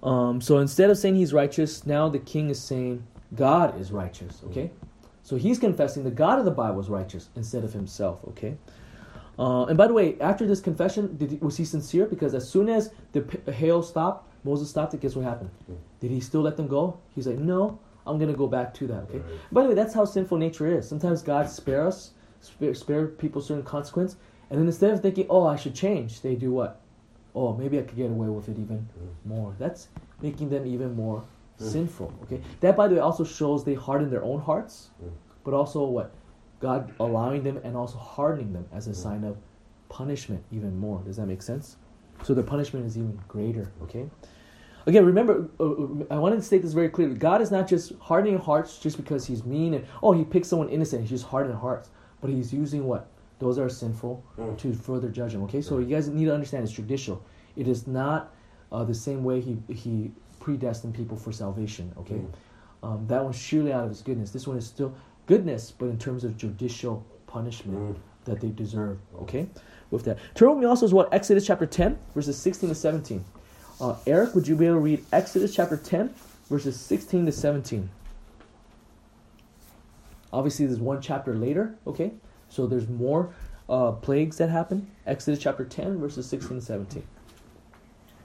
[0.00, 3.02] Um, so instead of saying he's righteous, now the king is saying
[3.34, 4.70] God is righteous, okay?
[5.24, 8.56] So he's confessing the God of the Bible is righteous instead of himself, okay?
[9.38, 12.06] Uh, and by the way, after this confession, did was he sincere?
[12.06, 15.50] Because as soon as the hail stopped, Moses stopped it, guess what happened?
[15.70, 15.76] Mm.
[16.00, 16.98] Did he still let them go?
[17.14, 19.18] He's like, no, I'm going to go back to that, okay?
[19.18, 19.52] Right.
[19.52, 20.88] By the way, that's how sinful nature is.
[20.88, 24.16] Sometimes God spare us, spare, spare people certain consequence,
[24.50, 26.80] and then instead of thinking, oh, I should change, they do what?
[27.34, 28.88] Oh, maybe I could get away with it even
[29.24, 29.54] more.
[29.58, 29.88] That's
[30.22, 31.24] making them even more
[31.60, 31.72] Mm.
[31.72, 32.40] sinful, okay?
[32.60, 34.90] That, by the way, also shows they harden their own hearts,
[35.44, 36.12] but also what?
[36.60, 39.36] God allowing them and also hardening them as a sign of
[39.88, 41.00] punishment even more.
[41.04, 41.76] Does that make sense?
[42.24, 44.08] So the punishment is even greater, okay?
[44.86, 47.14] Again, remember, uh, uh, I wanted to state this very clearly.
[47.14, 50.68] God is not just hardening hearts just because he's mean and, oh, he picks someone
[50.68, 51.90] innocent, he's just hardening hearts.
[52.20, 53.08] But he's using what?
[53.38, 54.58] Those that are sinful Mm.
[54.58, 55.60] to further judge them, okay?
[55.60, 57.22] So you guys need to understand it's judicial.
[57.56, 58.32] It is not
[58.72, 60.10] uh, the same way he, he
[60.40, 62.16] predestined people for salvation, okay?
[62.16, 62.32] Mm.
[62.82, 64.30] Um, that one's surely out of his goodness.
[64.30, 64.94] This one is still
[65.26, 67.96] goodness, but in terms of judicial punishment Mm.
[68.24, 68.98] that they deserve.
[69.22, 69.48] Okay,
[69.90, 73.24] with that, turn with me also as well Exodus chapter ten, verses sixteen to seventeen.
[73.80, 76.12] Uh, Eric, would you be able to read Exodus chapter ten,
[76.48, 77.90] verses sixteen to seventeen?
[80.32, 81.76] Obviously, there's one chapter later.
[81.86, 82.12] Okay,
[82.48, 83.34] so there's more
[83.68, 84.90] uh, plagues that happen.
[85.06, 87.04] Exodus chapter ten, verses sixteen to seventeen.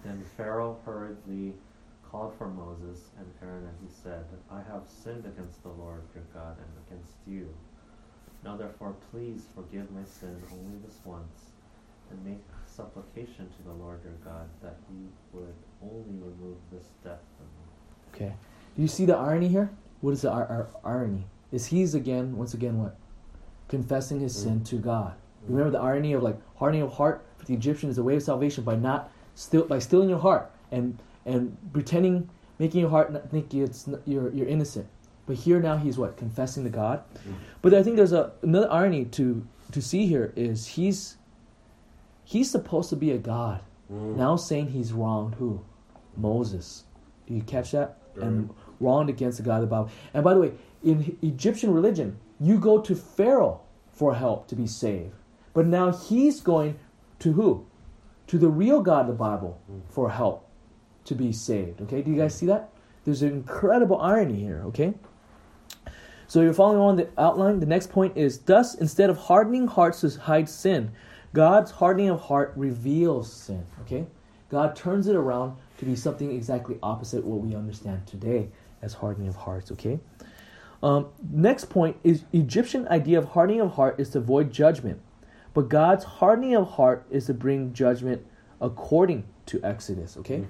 [0.03, 1.53] Then Pharaoh hurriedly
[2.11, 6.25] called for Moses and Aaron, and he said, I have sinned against the Lord your
[6.33, 7.47] God and against you.
[8.43, 11.52] Now therefore, please forgive my sin only this once,
[12.13, 17.19] and make supplication to the Lord your God that he would only remove this death
[17.37, 18.25] from you.
[18.25, 18.33] Okay.
[18.75, 19.69] Do you see the irony here?
[20.01, 21.25] What is the ir- ir- irony?
[21.51, 22.95] Is he's again, once again, what?
[23.67, 25.13] Confessing his sin to God.
[25.47, 28.23] Remember the irony of like hardening of heart for the Egyptian is a way of
[28.23, 33.29] salvation by not still by stilling your heart and and pretending, making your heart not
[33.29, 34.87] think it's you're you're innocent.
[35.25, 36.99] But here now he's what confessing to God.
[36.99, 37.33] Mm-hmm.
[37.61, 41.17] But I think there's a another irony to to see here is he's
[42.23, 43.61] he's supposed to be a God
[43.91, 44.15] Mm.
[44.15, 45.59] now saying he's wronged who
[46.15, 46.85] Moses.
[47.27, 47.97] Do you catch that?
[48.15, 48.49] And
[48.79, 49.89] wronged against the God of the Bible.
[50.13, 50.51] And by the way,
[50.83, 53.61] in Egyptian religion, you go to Pharaoh
[53.91, 55.13] for help to be saved.
[55.53, 56.77] But now he's going
[57.19, 57.65] to who?
[58.27, 59.59] To the real God of the Bible
[59.89, 60.47] for help
[61.05, 61.81] to be saved.
[61.81, 62.01] Okay?
[62.01, 62.69] Do you guys see that?
[63.03, 64.93] There's an incredible irony here, okay?
[66.27, 67.59] So you're following on the outline.
[67.59, 70.91] The next point is thus instead of hardening hearts to hide sin,
[71.33, 73.65] God's hardening of heart reveals sin.
[73.81, 74.05] Okay?
[74.49, 78.49] God turns it around to be something exactly opposite what we understand today
[78.83, 79.71] as hardening of hearts.
[79.71, 79.99] Okay.
[80.83, 85.01] Um, next point is Egyptian idea of hardening of heart is to avoid judgment,
[85.53, 88.23] but God's hardening of heart is to bring judgment
[88.61, 90.17] according to Exodus.
[90.17, 90.45] Okay.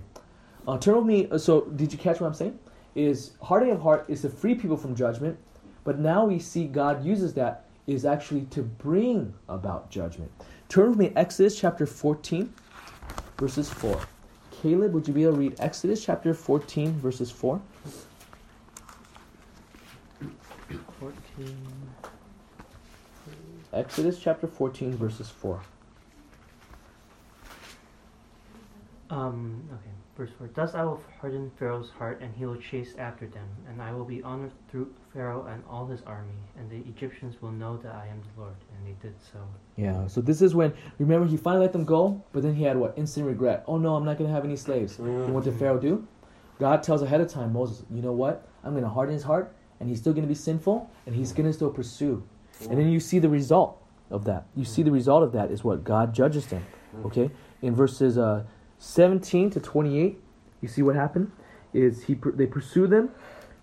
[0.67, 1.27] Uh, turn with me.
[1.29, 2.59] uh, So, did you catch what I'm saying?
[2.95, 5.37] Is hardening of heart is to free people from judgment,
[5.83, 10.31] but now we see God uses that is actually to bring about judgment.
[10.73, 12.51] Turn with me Exodus chapter 14,
[13.37, 14.01] verses 4.
[14.49, 17.61] Caleb, would you be able to read Exodus chapter 14, verses 4?
[20.99, 21.57] 14.
[23.71, 25.61] Exodus chapter 14, verses 4.
[29.11, 30.49] Um, okay, verse 4.
[30.53, 34.05] Thus I will harden Pharaoh's heart, and he will chase after them, and I will
[34.05, 38.07] be honored through Pharaoh and all his army, and the Egyptians will know that I
[38.07, 38.55] am the Lord.
[38.75, 39.39] And they did so.
[39.75, 42.77] Yeah, so this is when, remember, he finally let them go, but then he had
[42.77, 42.97] what?
[42.97, 43.63] Instant regret.
[43.67, 44.99] Oh no, I'm not going to have any slaves.
[44.99, 46.07] And what did Pharaoh do?
[46.59, 48.47] God tells ahead of time Moses, you know what?
[48.63, 51.31] I'm going to harden his heart, and he's still going to be sinful, and he's
[51.33, 52.23] going to still pursue.
[52.69, 54.45] And then you see the result of that.
[54.55, 55.83] You see the result of that is what?
[55.83, 56.65] God judges them.
[57.05, 57.31] Okay?
[57.61, 58.43] In verses uh,
[58.83, 60.19] 17 to 28,
[60.61, 61.31] you see what happened?
[61.73, 63.11] Is he they pursue them.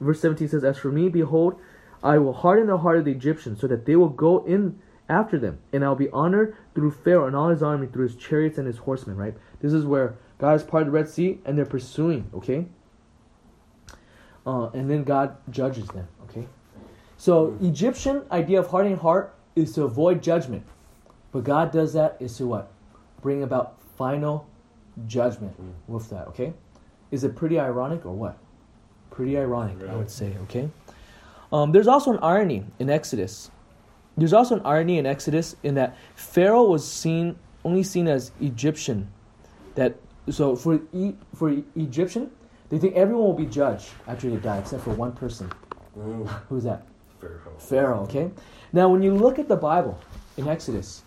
[0.00, 1.60] Verse 17 says, As for me, behold,
[2.02, 5.38] I will harden the heart of the Egyptians, so that they will go in after
[5.38, 8.66] them, and I'll be honored through Pharaoh and all his army, through his chariots and
[8.66, 9.34] his horsemen, right?
[9.60, 12.66] This is where God is part of the Red Sea, and they're pursuing, okay?
[14.46, 16.46] Uh, and then God judges them, okay?
[17.18, 20.64] So Egyptian idea of hardening heart is to avoid judgment.
[21.30, 22.72] But God does that is to what?
[23.20, 24.46] Bring about final
[25.06, 25.54] judgment
[25.88, 26.52] with that, okay?
[27.10, 28.38] Is it pretty ironic or what?
[29.10, 30.70] Pretty ironic, I would say, okay?
[31.52, 33.50] Um, there's also an irony in Exodus.
[34.16, 39.10] There's also an irony in Exodus in that Pharaoh was seen only seen as Egyptian.
[39.74, 39.96] That
[40.30, 42.30] so for e, for Egyptian,
[42.68, 45.50] they think everyone will be judged after they die except for one person.
[46.48, 46.86] Who's that?
[47.20, 47.58] Pharaoh.
[47.58, 48.30] Pharaoh, okay?
[48.72, 49.98] Now, when you look at the Bible
[50.36, 51.02] in Exodus,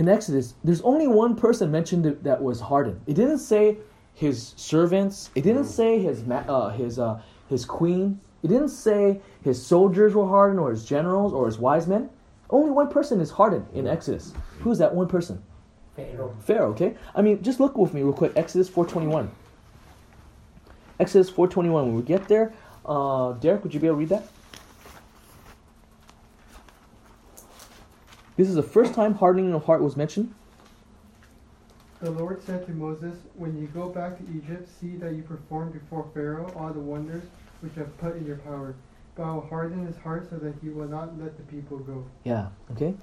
[0.00, 3.02] in Exodus, there's only one person mentioned that, was hardened.
[3.06, 3.76] It didn't say
[4.14, 5.28] his servants.
[5.34, 7.20] It didn't say his uh, his uh,
[7.50, 8.18] his queen.
[8.42, 12.08] It didn't say his soldiers were hardened or his generals or his wise men.
[12.48, 14.32] Only one person is hardened in Exodus.
[14.60, 15.42] Who's that one person?
[15.94, 16.34] Pharaoh.
[16.40, 16.96] Pharaoh, okay?
[17.14, 18.32] I mean, just look with me real quick.
[18.36, 19.28] Exodus 4.21.
[20.98, 21.72] Exodus 4.21.
[21.72, 22.54] When we get there,
[22.86, 24.26] uh, Derek, would you be able to read that?
[28.40, 30.32] This is the first time hardening of heart was mentioned.
[32.00, 35.72] The Lord said to Moses, When you go back to Egypt, see that you perform
[35.72, 37.24] before Pharaoh all the wonders
[37.60, 38.76] which I have put in your power.
[39.14, 42.02] But I will harden his heart so that he will not let the people go.
[42.24, 42.46] Yeah.
[42.72, 42.94] Okay.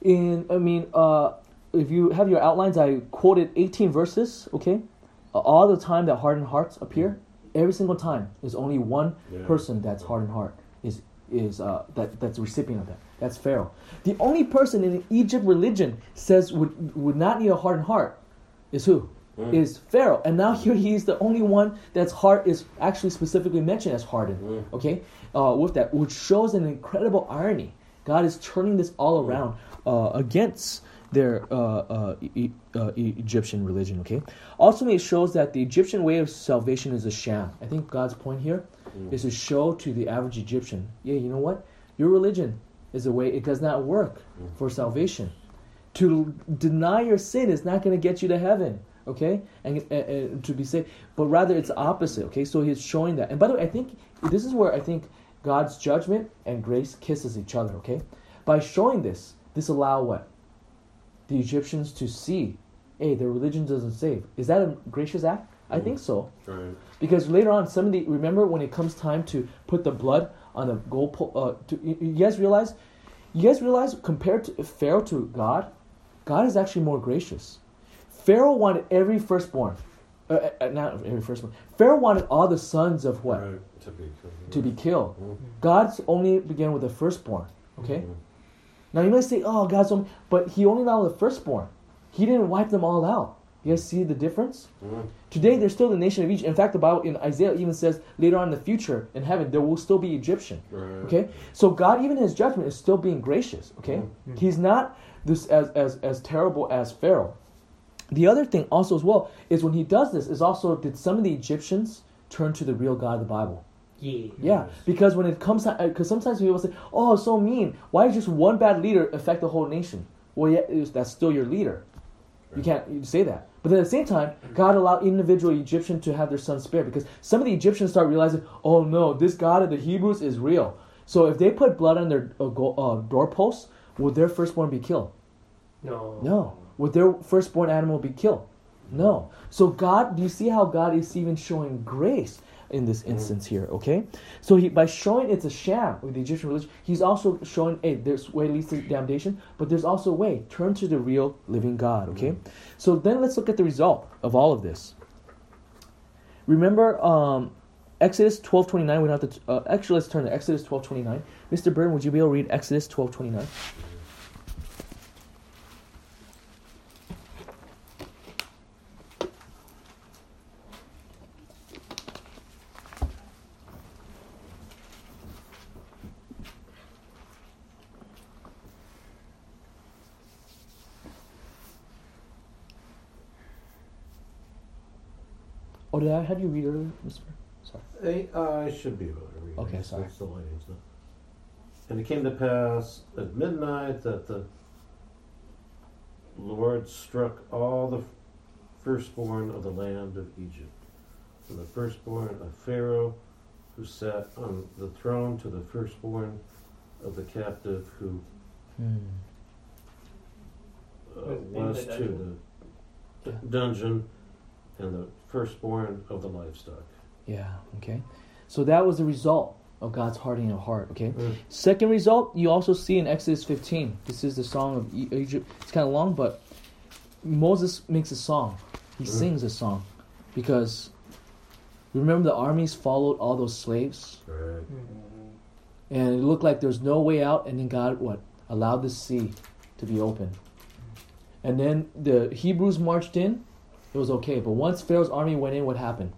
[0.00, 1.34] In I mean, uh,
[1.74, 4.48] if you have your outlines, I quoted 18 verses.
[4.54, 4.80] Okay.
[5.34, 7.20] Uh, all the time that hardened hearts appear,
[7.54, 9.46] every single time, there's only one Yeah.
[9.46, 10.54] person that's hardened heart
[11.30, 12.98] is is uh, that that's the recipient of that.
[13.20, 13.70] That's Pharaoh.
[14.04, 18.18] The only person in Egypt religion says would would not need a hardened heart
[18.72, 19.08] is who?
[19.52, 20.22] Is Pharaoh.
[20.24, 24.38] And now here he's the only one that's heart is actually specifically mentioned as hardened.
[24.72, 25.02] Okay,
[25.34, 27.74] uh, with that, which shows an incredible irony.
[28.04, 29.56] God is turning this all around
[29.86, 33.98] uh, against their uh, uh, e- uh, E- Egyptian religion.
[34.00, 34.20] Okay.
[34.60, 37.50] Ultimately, it shows that the Egyptian way of salvation is a sham.
[37.62, 38.64] I think God's point here
[38.96, 39.12] Mm.
[39.12, 41.66] is to show to the average Egyptian, yeah, you know what,
[41.96, 42.60] your religion
[42.92, 44.56] is a way it does not work mm.
[44.56, 45.30] for salvation.
[45.94, 48.80] To deny your sin is not going to get you to heaven.
[49.06, 50.88] okay, and, and, and to be saved.
[51.16, 52.44] But rather, it's opposite, okay.
[52.44, 53.30] So he's showing that.
[53.30, 53.98] And by the way, I think
[54.30, 55.04] this is where I think
[55.42, 58.00] God's judgment and grace kisses each other, okay.
[58.44, 60.28] By showing this, this allow what
[61.28, 62.56] the Egyptians to see,
[62.98, 64.24] hey, their religion doesn't save.
[64.36, 65.52] Is that a gracious act?
[65.70, 66.30] I think so.
[66.46, 66.74] Right.
[67.00, 70.30] Because later on, some of the remember when it comes time to put the blood
[70.54, 71.32] on the goal pole.
[71.34, 72.74] Uh, to, you, you guys realize,
[73.32, 75.72] you guys realize compared to Pharaoh to God,
[76.24, 77.58] God is actually more gracious.
[78.10, 79.76] Pharaoh wanted every firstborn,
[80.30, 81.52] uh, uh, not every firstborn.
[81.76, 83.60] Pharaoh wanted all the sons of what Right.
[83.80, 84.50] To be killed.
[84.52, 85.16] to be killed.
[85.20, 85.36] Mhm.
[85.60, 87.46] God's only began with the firstborn.
[87.80, 87.98] Okay.
[88.02, 88.14] Mhm.
[88.94, 91.66] Now you might say, "Oh, God's only," but He only allowed the firstborn.
[92.12, 93.34] He didn't wipe them all out.
[93.64, 94.68] You guys see the difference?
[94.84, 95.06] Mhm.
[95.34, 96.46] Today, there's still the nation of Egypt.
[96.46, 99.50] In fact, the Bible in Isaiah even says later on in the future in heaven
[99.50, 100.62] there will still be Egyptian.
[100.70, 101.04] Right.
[101.06, 103.72] Okay, so God, even in His judgment, is still being gracious.
[103.80, 104.38] Okay, Mhm.
[104.38, 107.34] He's not this as as as terrible as Pharaoh.
[108.12, 111.18] The other thing also as well is when He does this is also did some
[111.18, 113.64] of the Egyptians turn to the real God of the Bible?
[113.98, 114.28] Yeah.
[114.40, 117.74] Yeah, because when it comes to, because sometimes people say, "Oh, so mean.
[117.90, 120.06] Why does just one bad leader affect the whole nation?"
[120.36, 121.82] Well, yeah, was- that's still your leader.
[122.54, 123.48] You can't you say that.
[123.64, 126.84] But then at the same time, God allowed individual Egyptian to have their sons spared
[126.84, 130.38] because some of the Egyptians start realizing, "Oh no, this God of the Hebrews is
[130.38, 134.68] real." So if they put blood on their uh, go, uh, doorposts, will their firstborn
[134.68, 135.12] be killed?
[135.82, 136.20] No.
[136.22, 136.58] No.
[136.76, 138.46] Would their firstborn animal be killed?
[138.90, 139.30] No.
[139.48, 142.42] So God, do you see how God is even showing grace
[142.74, 143.12] in this mm-hmm.
[143.12, 144.04] instance here, okay?
[144.40, 147.94] So he, by showing it's a sham with the Egyptian religion, he's also showing, hey,
[147.94, 150.42] there's way leads to damnation, but there's also a way.
[150.50, 152.32] Turn to the real living God, okay?
[152.32, 152.38] Mm.
[152.76, 154.94] So then let's look at the result of all of this.
[156.46, 157.52] Remember, um,
[158.00, 161.22] Exodus 12.29, we don't have to, uh, actually let's turn to Exodus 12.29.
[161.52, 161.72] Mr.
[161.72, 163.46] Byrne, would you be able to read Exodus 12.29?
[185.94, 187.20] Oh, did I have you read earlier, Mr.
[187.62, 188.28] Sorry.
[188.34, 189.56] I, I should be able to read.
[189.58, 190.02] Okay, It's- sorry.
[190.06, 190.78] it's the lighting's not-
[191.88, 194.44] And it came to pass at midnight that the
[196.36, 198.02] Lord struck all the
[198.82, 200.72] firstborn of the land of Egypt,
[201.44, 203.14] from the firstborn of Pharaoh
[203.76, 206.40] who sat on the throne to the firstborn
[207.04, 208.20] of the captive who
[208.78, 208.96] Hmm.
[211.16, 212.38] uh, Was the was to dungeon.
[213.22, 214.08] the dungeon,
[214.80, 215.06] and the
[215.38, 216.84] firstborn of the livestock.
[217.26, 218.00] Yeah, okay.
[218.46, 221.10] So that was the result of God's hardening of heart, okay?
[221.10, 221.34] Mm.
[221.48, 223.98] Second result, you also see in Exodus 15.
[224.04, 225.50] This is the song of Egypt.
[225.60, 226.40] It's kind of long, but
[227.24, 228.56] Moses makes a song.
[228.96, 229.08] He Mm.
[229.08, 229.82] sings a song
[230.36, 230.90] because
[231.94, 234.62] remember the armies followed all those slaves Right.
[235.90, 239.32] and it looked like there's no way out and then God what allowed the sea
[239.78, 240.30] to be open.
[241.42, 243.44] And then the Hebrews marched in.
[243.94, 246.12] It was okay, but once Pharaoh's army went in, what happened?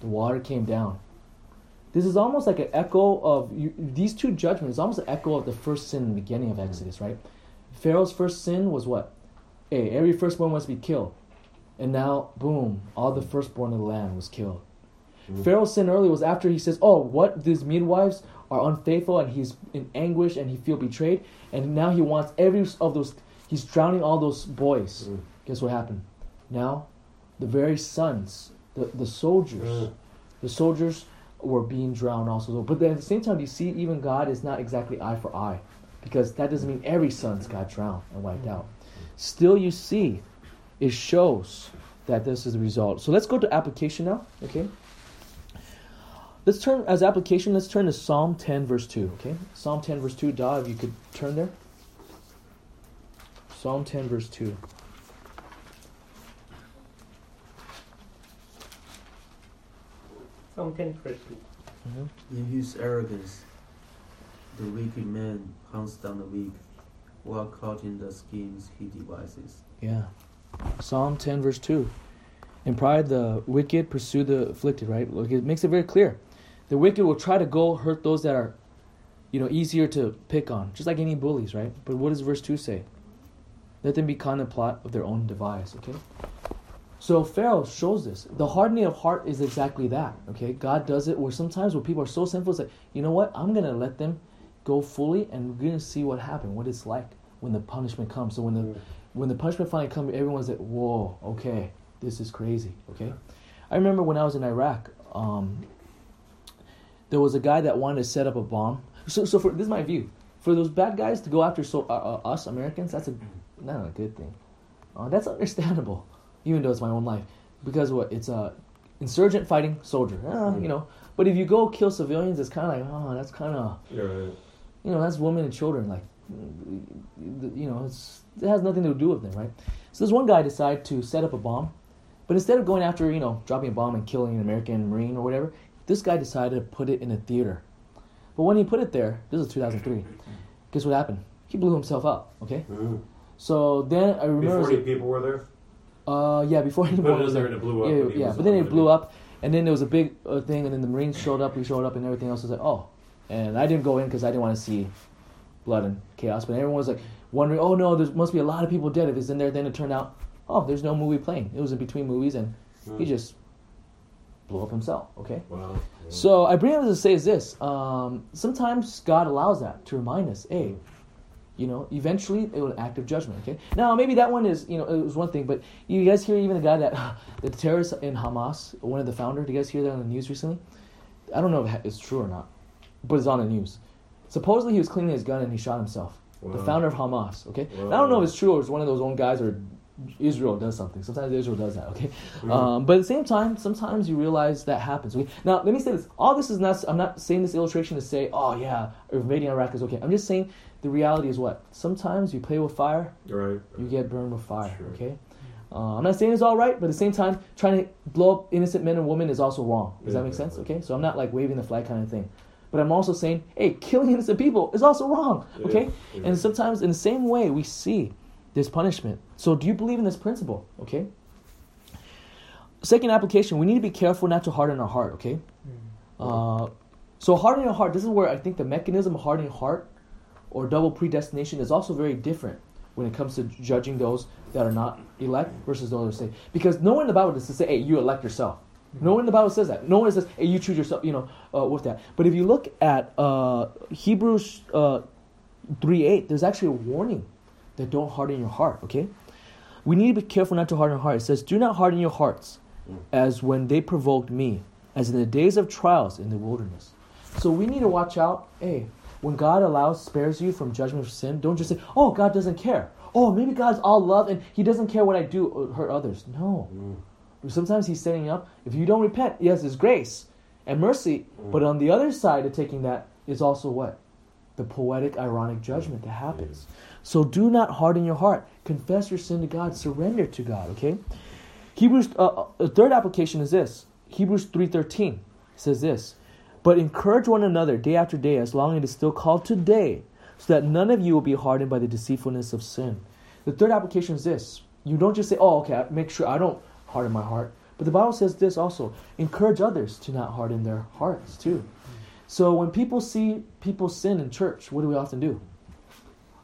[0.00, 0.98] the water came down.
[1.92, 4.74] This is almost like an echo of you, these two judgments.
[4.74, 7.18] It's Almost an echo of the first sin in the beginning of Exodus, right?
[7.72, 9.12] Pharaoh's first sin was what?
[9.70, 11.12] Hey, every firstborn must be killed,
[11.78, 14.60] and now, boom, all the firstborn of the land was killed.
[15.30, 15.44] Mhm.
[15.44, 17.44] Pharaoh's sin earlier was after he says, "Oh, what?
[17.44, 22.00] These midwives are unfaithful, and he's in anguish, and he feel betrayed, and now he
[22.00, 23.14] wants every of those.
[23.48, 25.08] He's drowning all those boys.
[25.08, 25.18] Mm.
[25.50, 26.02] Guess what happened?
[26.48, 26.86] Now,
[27.40, 29.92] the very sons, the, the soldiers, mm.
[30.42, 31.06] the soldiers
[31.40, 32.62] were being drowned also.
[32.62, 35.34] But then at the same time, you see, even God is not exactly eye for
[35.34, 35.58] eye,
[36.02, 38.52] because that doesn't mean every son's got drowned and wiped mm.
[38.52, 38.66] out.
[39.16, 40.22] Still, you see,
[40.78, 41.70] it shows
[42.06, 43.02] that this is the result.
[43.02, 44.24] So let's go to application now.
[44.44, 44.68] Okay.
[46.46, 47.54] Let's turn as application.
[47.54, 49.10] Let's turn to Psalm 10, verse 2.
[49.14, 50.30] Okay, Psalm 10, verse 2.
[50.30, 51.48] Da, if you could turn there.
[53.60, 54.56] Psalm 10, verse 2.
[60.60, 61.18] contemporary.
[61.86, 62.36] Mm -hmm.
[62.38, 63.44] In his arrogance,
[64.58, 66.52] the wicked man hunts down the weak
[67.24, 69.62] while caught in the schemes he devises.
[69.80, 70.02] Yeah.
[70.80, 71.88] Psalm 10, verse 2.
[72.64, 75.12] In pride, the wicked pursue the afflicted, right?
[75.12, 76.18] Look, it makes it very clear.
[76.68, 78.54] The wicked will try to go hurt those that are,
[79.32, 81.72] you know, easier to pick on, just like any bullies, right?
[81.84, 82.82] But what does verse 2 say?
[83.82, 85.98] Let them be caught in the plot of their own device, okay?
[87.00, 88.28] So Pharaoh shows this.
[88.30, 90.52] The hardening of heart is exactly that, okay?
[90.52, 93.32] God does it where sometimes when people are so sinful, it's like, you know what?
[93.34, 94.20] I'm going to let them
[94.64, 97.08] go fully and we're going to see what happens, what it's like
[97.40, 98.36] when the punishment comes.
[98.36, 98.78] So when the
[99.12, 103.12] when the punishment finally comes, everyone's like, "Whoa, okay, this is crazy." Okay,
[103.70, 105.66] I remember when I was in Iraq, um,
[107.08, 108.82] there was a guy that wanted to set up a bomb.
[109.06, 110.10] So, so for this is my view.
[110.40, 113.14] For those bad guys to go after so uh, uh, us Americans, that's a
[113.60, 114.32] not a good thing.
[114.96, 116.06] Uh, that's understandable,
[116.44, 117.24] even though it's my own life,
[117.64, 118.52] because what it's a
[119.00, 120.18] insurgent fighting soldier.
[120.26, 120.86] Uh, You know,
[121.16, 124.06] but if you go kill civilians, it's kind of like, oh, that's kind of You're
[124.26, 124.34] right.
[124.84, 125.88] you know, that's women and children.
[125.88, 126.04] Like,
[127.54, 129.50] you know, it's, it has nothing to do with them, right?
[129.92, 131.70] So this one guy decided to set up a bomb,
[132.26, 135.16] but instead of going after, you know, dropping a bomb and killing an American Marine
[135.16, 135.52] or whatever,
[135.86, 137.62] this guy decided to put it in a theater.
[138.36, 140.04] But when he put it there, this is 2003.
[140.72, 141.18] Guess what happened?
[141.48, 142.32] He blew himself up.
[142.42, 142.64] Okay.
[142.70, 143.00] Mhm.
[143.36, 144.58] So then I remember.
[144.58, 145.46] Before any people were there?
[146.10, 147.90] Uh, yeah, before it was there and it blew up.
[147.90, 148.32] Yeah, he yeah.
[148.36, 150.80] But then it blew up, and then there was a big uh, thing, and then
[150.80, 151.56] the Marines showed up.
[151.56, 152.88] We showed up, and everything else was like, oh.
[153.28, 154.88] And I didn't go in because I didn't want to see
[155.64, 156.44] blood and chaos.
[156.44, 156.98] But everyone was like
[157.30, 159.52] wondering, oh no, there must be a lot of people dead if it's in there.
[159.52, 160.16] Then it turned out,
[160.48, 161.50] oh, there's no movie playing.
[161.56, 162.52] It was in between movies, and
[162.98, 163.08] he Mm.
[163.08, 163.34] just
[164.48, 165.08] blew up himself.
[165.18, 165.42] Okay.
[165.48, 165.74] Wow.
[165.74, 165.78] Yeah.
[166.10, 170.28] So I bring up to say is this: um, sometimes God allows that to remind
[170.28, 170.74] us, hey,
[171.60, 173.38] you know, eventually it will act of judgment.
[173.42, 173.58] Okay.
[173.76, 176.36] Now maybe that one is, you know, it was one thing, but you guys hear
[176.36, 179.44] even the guy that the terrorist in Hamas, one of the founder.
[179.44, 180.58] Do you guys hear that on the news recently?
[181.34, 182.48] I don't know if it's true or not,
[183.04, 183.78] but it's on the news.
[184.28, 186.16] Supposedly he was cleaning his gun and he shot himself.
[186.42, 187.46] The founder of Hamas.
[187.48, 187.68] Okay.
[187.76, 187.88] Wow.
[187.88, 189.60] I don't know if it's true or it's one of those own guys or
[190.18, 191.02] Israel does something.
[191.02, 191.88] Sometimes Israel does that.
[191.88, 192.10] Okay.
[192.40, 192.50] Mhm.
[192.50, 195.14] Um, but at the same time, sometimes you realize that happens.
[195.14, 195.30] Okay?
[195.44, 196.08] Now, let me say this.
[196.18, 199.74] All this is not, I'm not saying this illustration to say, oh, yeah, invading Iraq
[199.74, 199.98] is okay.
[200.00, 200.50] I'm just saying
[200.82, 201.64] the reality is what?
[201.72, 203.60] Sometimes you play with fire, You're right.
[203.78, 204.74] you get burned with fire.
[204.78, 204.86] Sure.
[204.94, 205.18] Okay?
[205.72, 208.30] Uh, I'm not saying it's all right, but at the same time, trying to blow
[208.40, 209.96] up innocent men and women is also wrong.
[210.04, 210.54] Does Yeah, that make sense?
[210.56, 210.62] yeah.
[210.62, 210.80] Okay?
[210.80, 212.28] So I'm not like waving the flag kind of thing.
[212.72, 215.46] But I'm also saying, hey, killing innocent people is also wrong.
[215.64, 215.86] Okay?
[215.86, 215.92] is.
[216.14, 218.12] It And sometimes in the same way, we see
[218.54, 219.20] this punishment.
[219.36, 220.66] So do you believe in this principle?
[220.80, 221.06] Okay?
[222.82, 225.38] Second application, we need to be careful not to harden our heart, okay?
[226.18, 226.68] Uh,
[227.18, 229.89] so hardening our heart, this is where I think the mechanism of hardening heart
[230.50, 232.58] or double predestination is also very different
[232.94, 236.38] when it comes to judging those that are not elect versus those that are saved.
[236.52, 238.58] Because no one in the Bible does to say, hey, you elect yourself.
[239.00, 239.88] No one in the Bible says that.
[239.88, 242.00] No one says, hey, you choose yourself, you know, uh, with that.
[242.16, 245.02] But if you look at uh, Hebrews uh,
[245.80, 247.24] 3 8, there's actually a warning
[247.76, 249.06] that don't harden your heart, okay?
[249.84, 251.16] We need to be careful not to harden our heart.
[251.16, 252.58] It says, Do not harden your hearts
[253.12, 254.62] as when they provoked me,
[254.94, 256.90] as in the days of trials in the wilderness.
[257.38, 258.48] So we need to watch out.
[258.58, 258.86] Hey,
[259.20, 262.58] when God allows, spares you from judgment for sin, don't just say, Oh, God doesn't
[262.58, 262.90] care.
[263.14, 266.24] Oh, maybe God's all love and He doesn't care what I do or hurt others.
[266.28, 266.68] No.
[266.74, 267.50] Mm.
[267.50, 268.48] Sometimes He's setting up.
[268.64, 270.26] If you don't repent, yes, His grace
[270.66, 271.26] and mercy.
[271.50, 273.98] But on the other side of taking that is also what?
[274.56, 276.66] The poetic, ironic judgment that happens.
[277.02, 278.46] So do not harden your heart.
[278.64, 279.76] Confess your sin to God.
[279.76, 280.70] Surrender to God.
[280.70, 280.98] Okay.
[281.74, 282.10] Hebrews.
[282.18, 283.86] Uh, uh, the third application is this.
[284.08, 285.20] Hebrews three thirteen
[285.56, 286.16] says this.
[286.62, 290.02] But encourage one another day after day, as long as it is still called today,
[290.38, 293.00] so that none of you will be hardened by the deceitfulness of sin.
[293.44, 294.62] The third application is this.
[294.84, 297.90] You don't just say, "Oh, okay, make sure I don't harden my heart." But the
[297.90, 301.62] Bible says this also: encourage others to not harden their hearts too.
[302.26, 305.40] So when people see people sin in church, what do we often do?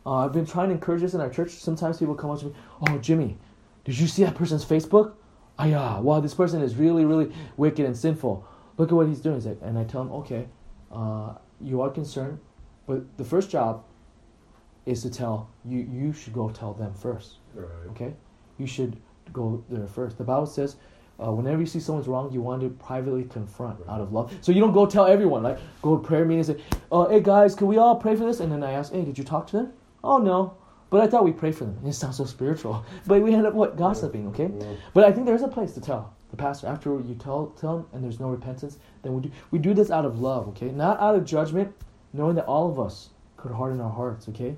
[0.05, 1.51] Uh, I've been trying to encourage this in our church.
[1.51, 2.55] Sometimes people come up to me,
[2.89, 3.37] "Oh, Jimmy,
[3.85, 5.13] did you see that person's Facebook?
[5.59, 8.45] Ah, yeah, wow, this person is really, really wicked and sinful.
[8.79, 10.49] Look at what he's doing." He's like, and I tell him, "Okay,
[10.93, 12.39] uh, you are concerned,
[12.87, 13.85] but the first job
[14.85, 15.79] is to tell you.
[15.79, 17.39] You should go tell them first.
[17.55, 17.69] Right.
[17.91, 18.15] Okay,
[18.59, 18.97] you should
[19.33, 20.19] go there first.
[20.19, 20.77] The Bible says."
[21.19, 24.31] Uh, whenever you see someone's wrong, you want to privately confront out of love.
[24.43, 27.21] So you don't go tell everyone, like go to prayer meetings and say, uh, "Hey
[27.21, 29.47] guys, can we all pray for this?" And then I ask, "Hey, did you talk
[29.47, 29.73] to them?"
[30.05, 30.59] Oh no,
[30.91, 31.79] but I thought we pray for them.
[31.87, 34.49] It sounds so spiritual, but we end up what gossiping, okay?
[34.49, 34.77] Mm.
[34.93, 37.87] But I think there's a place to tell the pastor after you tell tell him,
[37.93, 38.79] and there's no repentance.
[39.03, 40.71] Then we do we do this out of love, okay?
[40.71, 41.73] Not out of judgment,
[42.13, 44.57] knowing that all of us could harden our hearts, okay?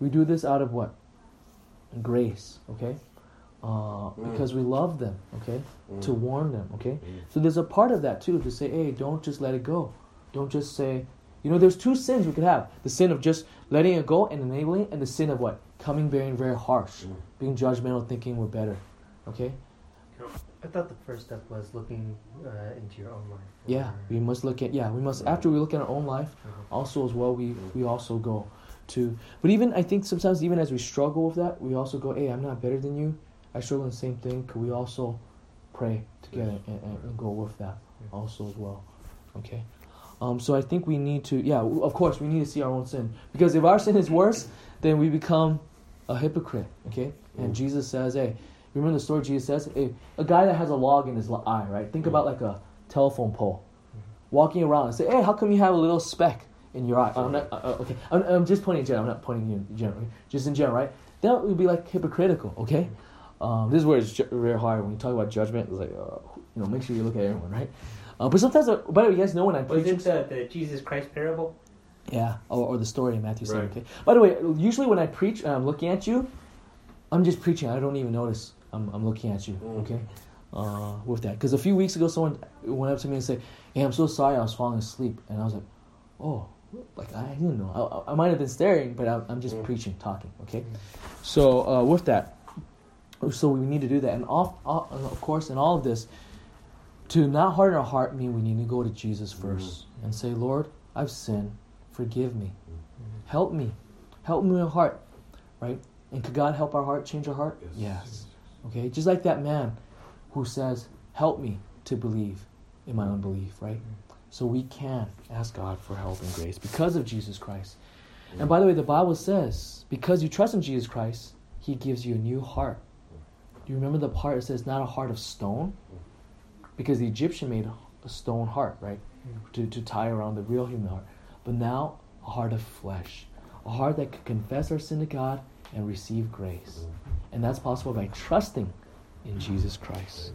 [0.00, 0.94] We do this out of what?
[2.02, 2.96] Grace, okay?
[3.62, 4.32] Uh, Mm.
[4.32, 5.62] because we love them, okay?
[5.90, 6.00] Mm.
[6.02, 6.98] To warn them, okay?
[7.02, 7.20] Mm.
[7.30, 9.92] So there's a part of that too to say, hey, don't just let it go.
[10.32, 11.06] Don't just say,
[11.42, 14.26] you know, there's two sins we could have: the sin of just letting it go
[14.26, 17.14] and enabling, and the sin of what coming being very harsh, Mm.
[17.38, 18.76] being judgmental, thinking we're better.
[19.28, 19.52] Okay?
[20.64, 23.40] I thought the first step was looking uh, into your own life.
[23.66, 26.34] Yeah, we must look at yeah, we must after we look at our own life,
[26.34, 26.50] Mhm.
[26.72, 28.46] also as well we we also go
[28.88, 29.16] to.
[29.42, 32.28] But even I think sometimes even as we struggle with that, we also go, hey,
[32.28, 33.14] I'm not better than you.
[33.54, 34.44] I struggle in the same thing.
[34.46, 35.18] Could we also
[35.74, 37.76] pray together and, and, and go with that
[38.12, 38.82] also as well?
[39.36, 39.62] Okay.
[40.20, 42.70] Um, so I think we need to, yeah, of course, we need to see our
[42.70, 44.48] own sin because if our sin is worse,
[44.80, 45.60] then we become
[46.08, 46.66] a hypocrite.
[46.88, 47.54] Okay, and Mm.
[47.54, 48.36] Jesus says, "Hey,
[48.74, 49.22] remember the story?
[49.22, 51.90] Jesus says, hey, a guy that has a log in his eye, right?
[51.92, 53.64] Think about like a telephone pole,
[54.30, 56.44] walking around and say, hey, how come you have a little speck
[56.74, 57.12] in your eye?
[57.14, 57.96] I'm not uh, uh, okay.
[58.10, 59.04] I'm, I'm just pointing in general.
[59.04, 60.04] I'm not pointing you in general.
[60.28, 60.90] Just in general, right?
[61.20, 62.54] That would be like hypocritical.
[62.58, 62.88] Okay,
[63.40, 65.68] um, this is where it's ju- very hard when you talk about judgment.
[65.70, 66.18] It's like, uh,
[66.56, 67.70] you know, make sure you look at everyone, right?
[68.20, 69.94] Uh, but sometimes, uh, by the way, you guys know when I Was preach.
[69.94, 71.54] it the, the Jesus Christ parable?
[72.12, 73.60] Yeah, or, or the story in Matthew 7.
[73.62, 73.70] Right.
[73.70, 73.84] Okay.
[74.04, 76.28] By the way, usually when I preach and I'm looking at you,
[77.10, 77.70] I'm just preaching.
[77.70, 79.54] I don't even notice I'm, I'm looking at you.
[79.54, 79.80] Mm.
[79.82, 80.00] Okay.
[80.52, 83.42] Uh, with that, because a few weeks ago, someone went up to me and said,
[83.74, 85.64] "Hey, I'm so sorry, I was falling asleep," and I was like,
[86.20, 86.46] "Oh."
[86.96, 88.02] Like I didn't know.
[88.06, 89.62] I, I might have been staring, but I'm, I'm just Mm.
[89.62, 90.30] preaching, talking.
[90.42, 90.64] Okay,
[91.22, 92.36] so uh, with that,
[93.30, 96.08] so we need to do that, and off, off, of course, in all of this,
[97.10, 100.28] to not harden our heart mean we need to go to Jesus 1st and say,
[100.30, 100.66] Lord,
[100.96, 101.52] I've sinned.
[101.92, 102.50] Forgive me.
[103.26, 103.70] Help me.
[104.24, 105.00] Help me in my heart.
[105.60, 105.78] Right?
[106.10, 107.56] And could God help our heart, change our heart?
[107.76, 108.24] Yes.
[108.66, 108.88] Okay?
[108.88, 109.76] Just like that man
[110.32, 112.40] who says, Help me to believe
[112.86, 113.80] in my unbelief, right?
[114.30, 117.76] So we can ask God for help and grace because of Jesus Christ.
[118.38, 122.04] And by the way, the Bible says, because you trust in Jesus Christ, He gives
[122.04, 122.78] you a new heart.
[123.64, 125.72] Do you remember the part that says, not a heart of stone?
[126.76, 127.70] Because the Egyptian made
[128.04, 128.98] a stone heart, right?
[129.52, 131.04] To, to tie around the real human heart.
[131.44, 133.26] But now, a heart of flesh.
[133.64, 135.40] A heart that can confess our sin to God
[135.74, 136.86] and receive grace.
[137.34, 138.72] And that's possible by trusting
[139.24, 140.32] in Jesus Christ.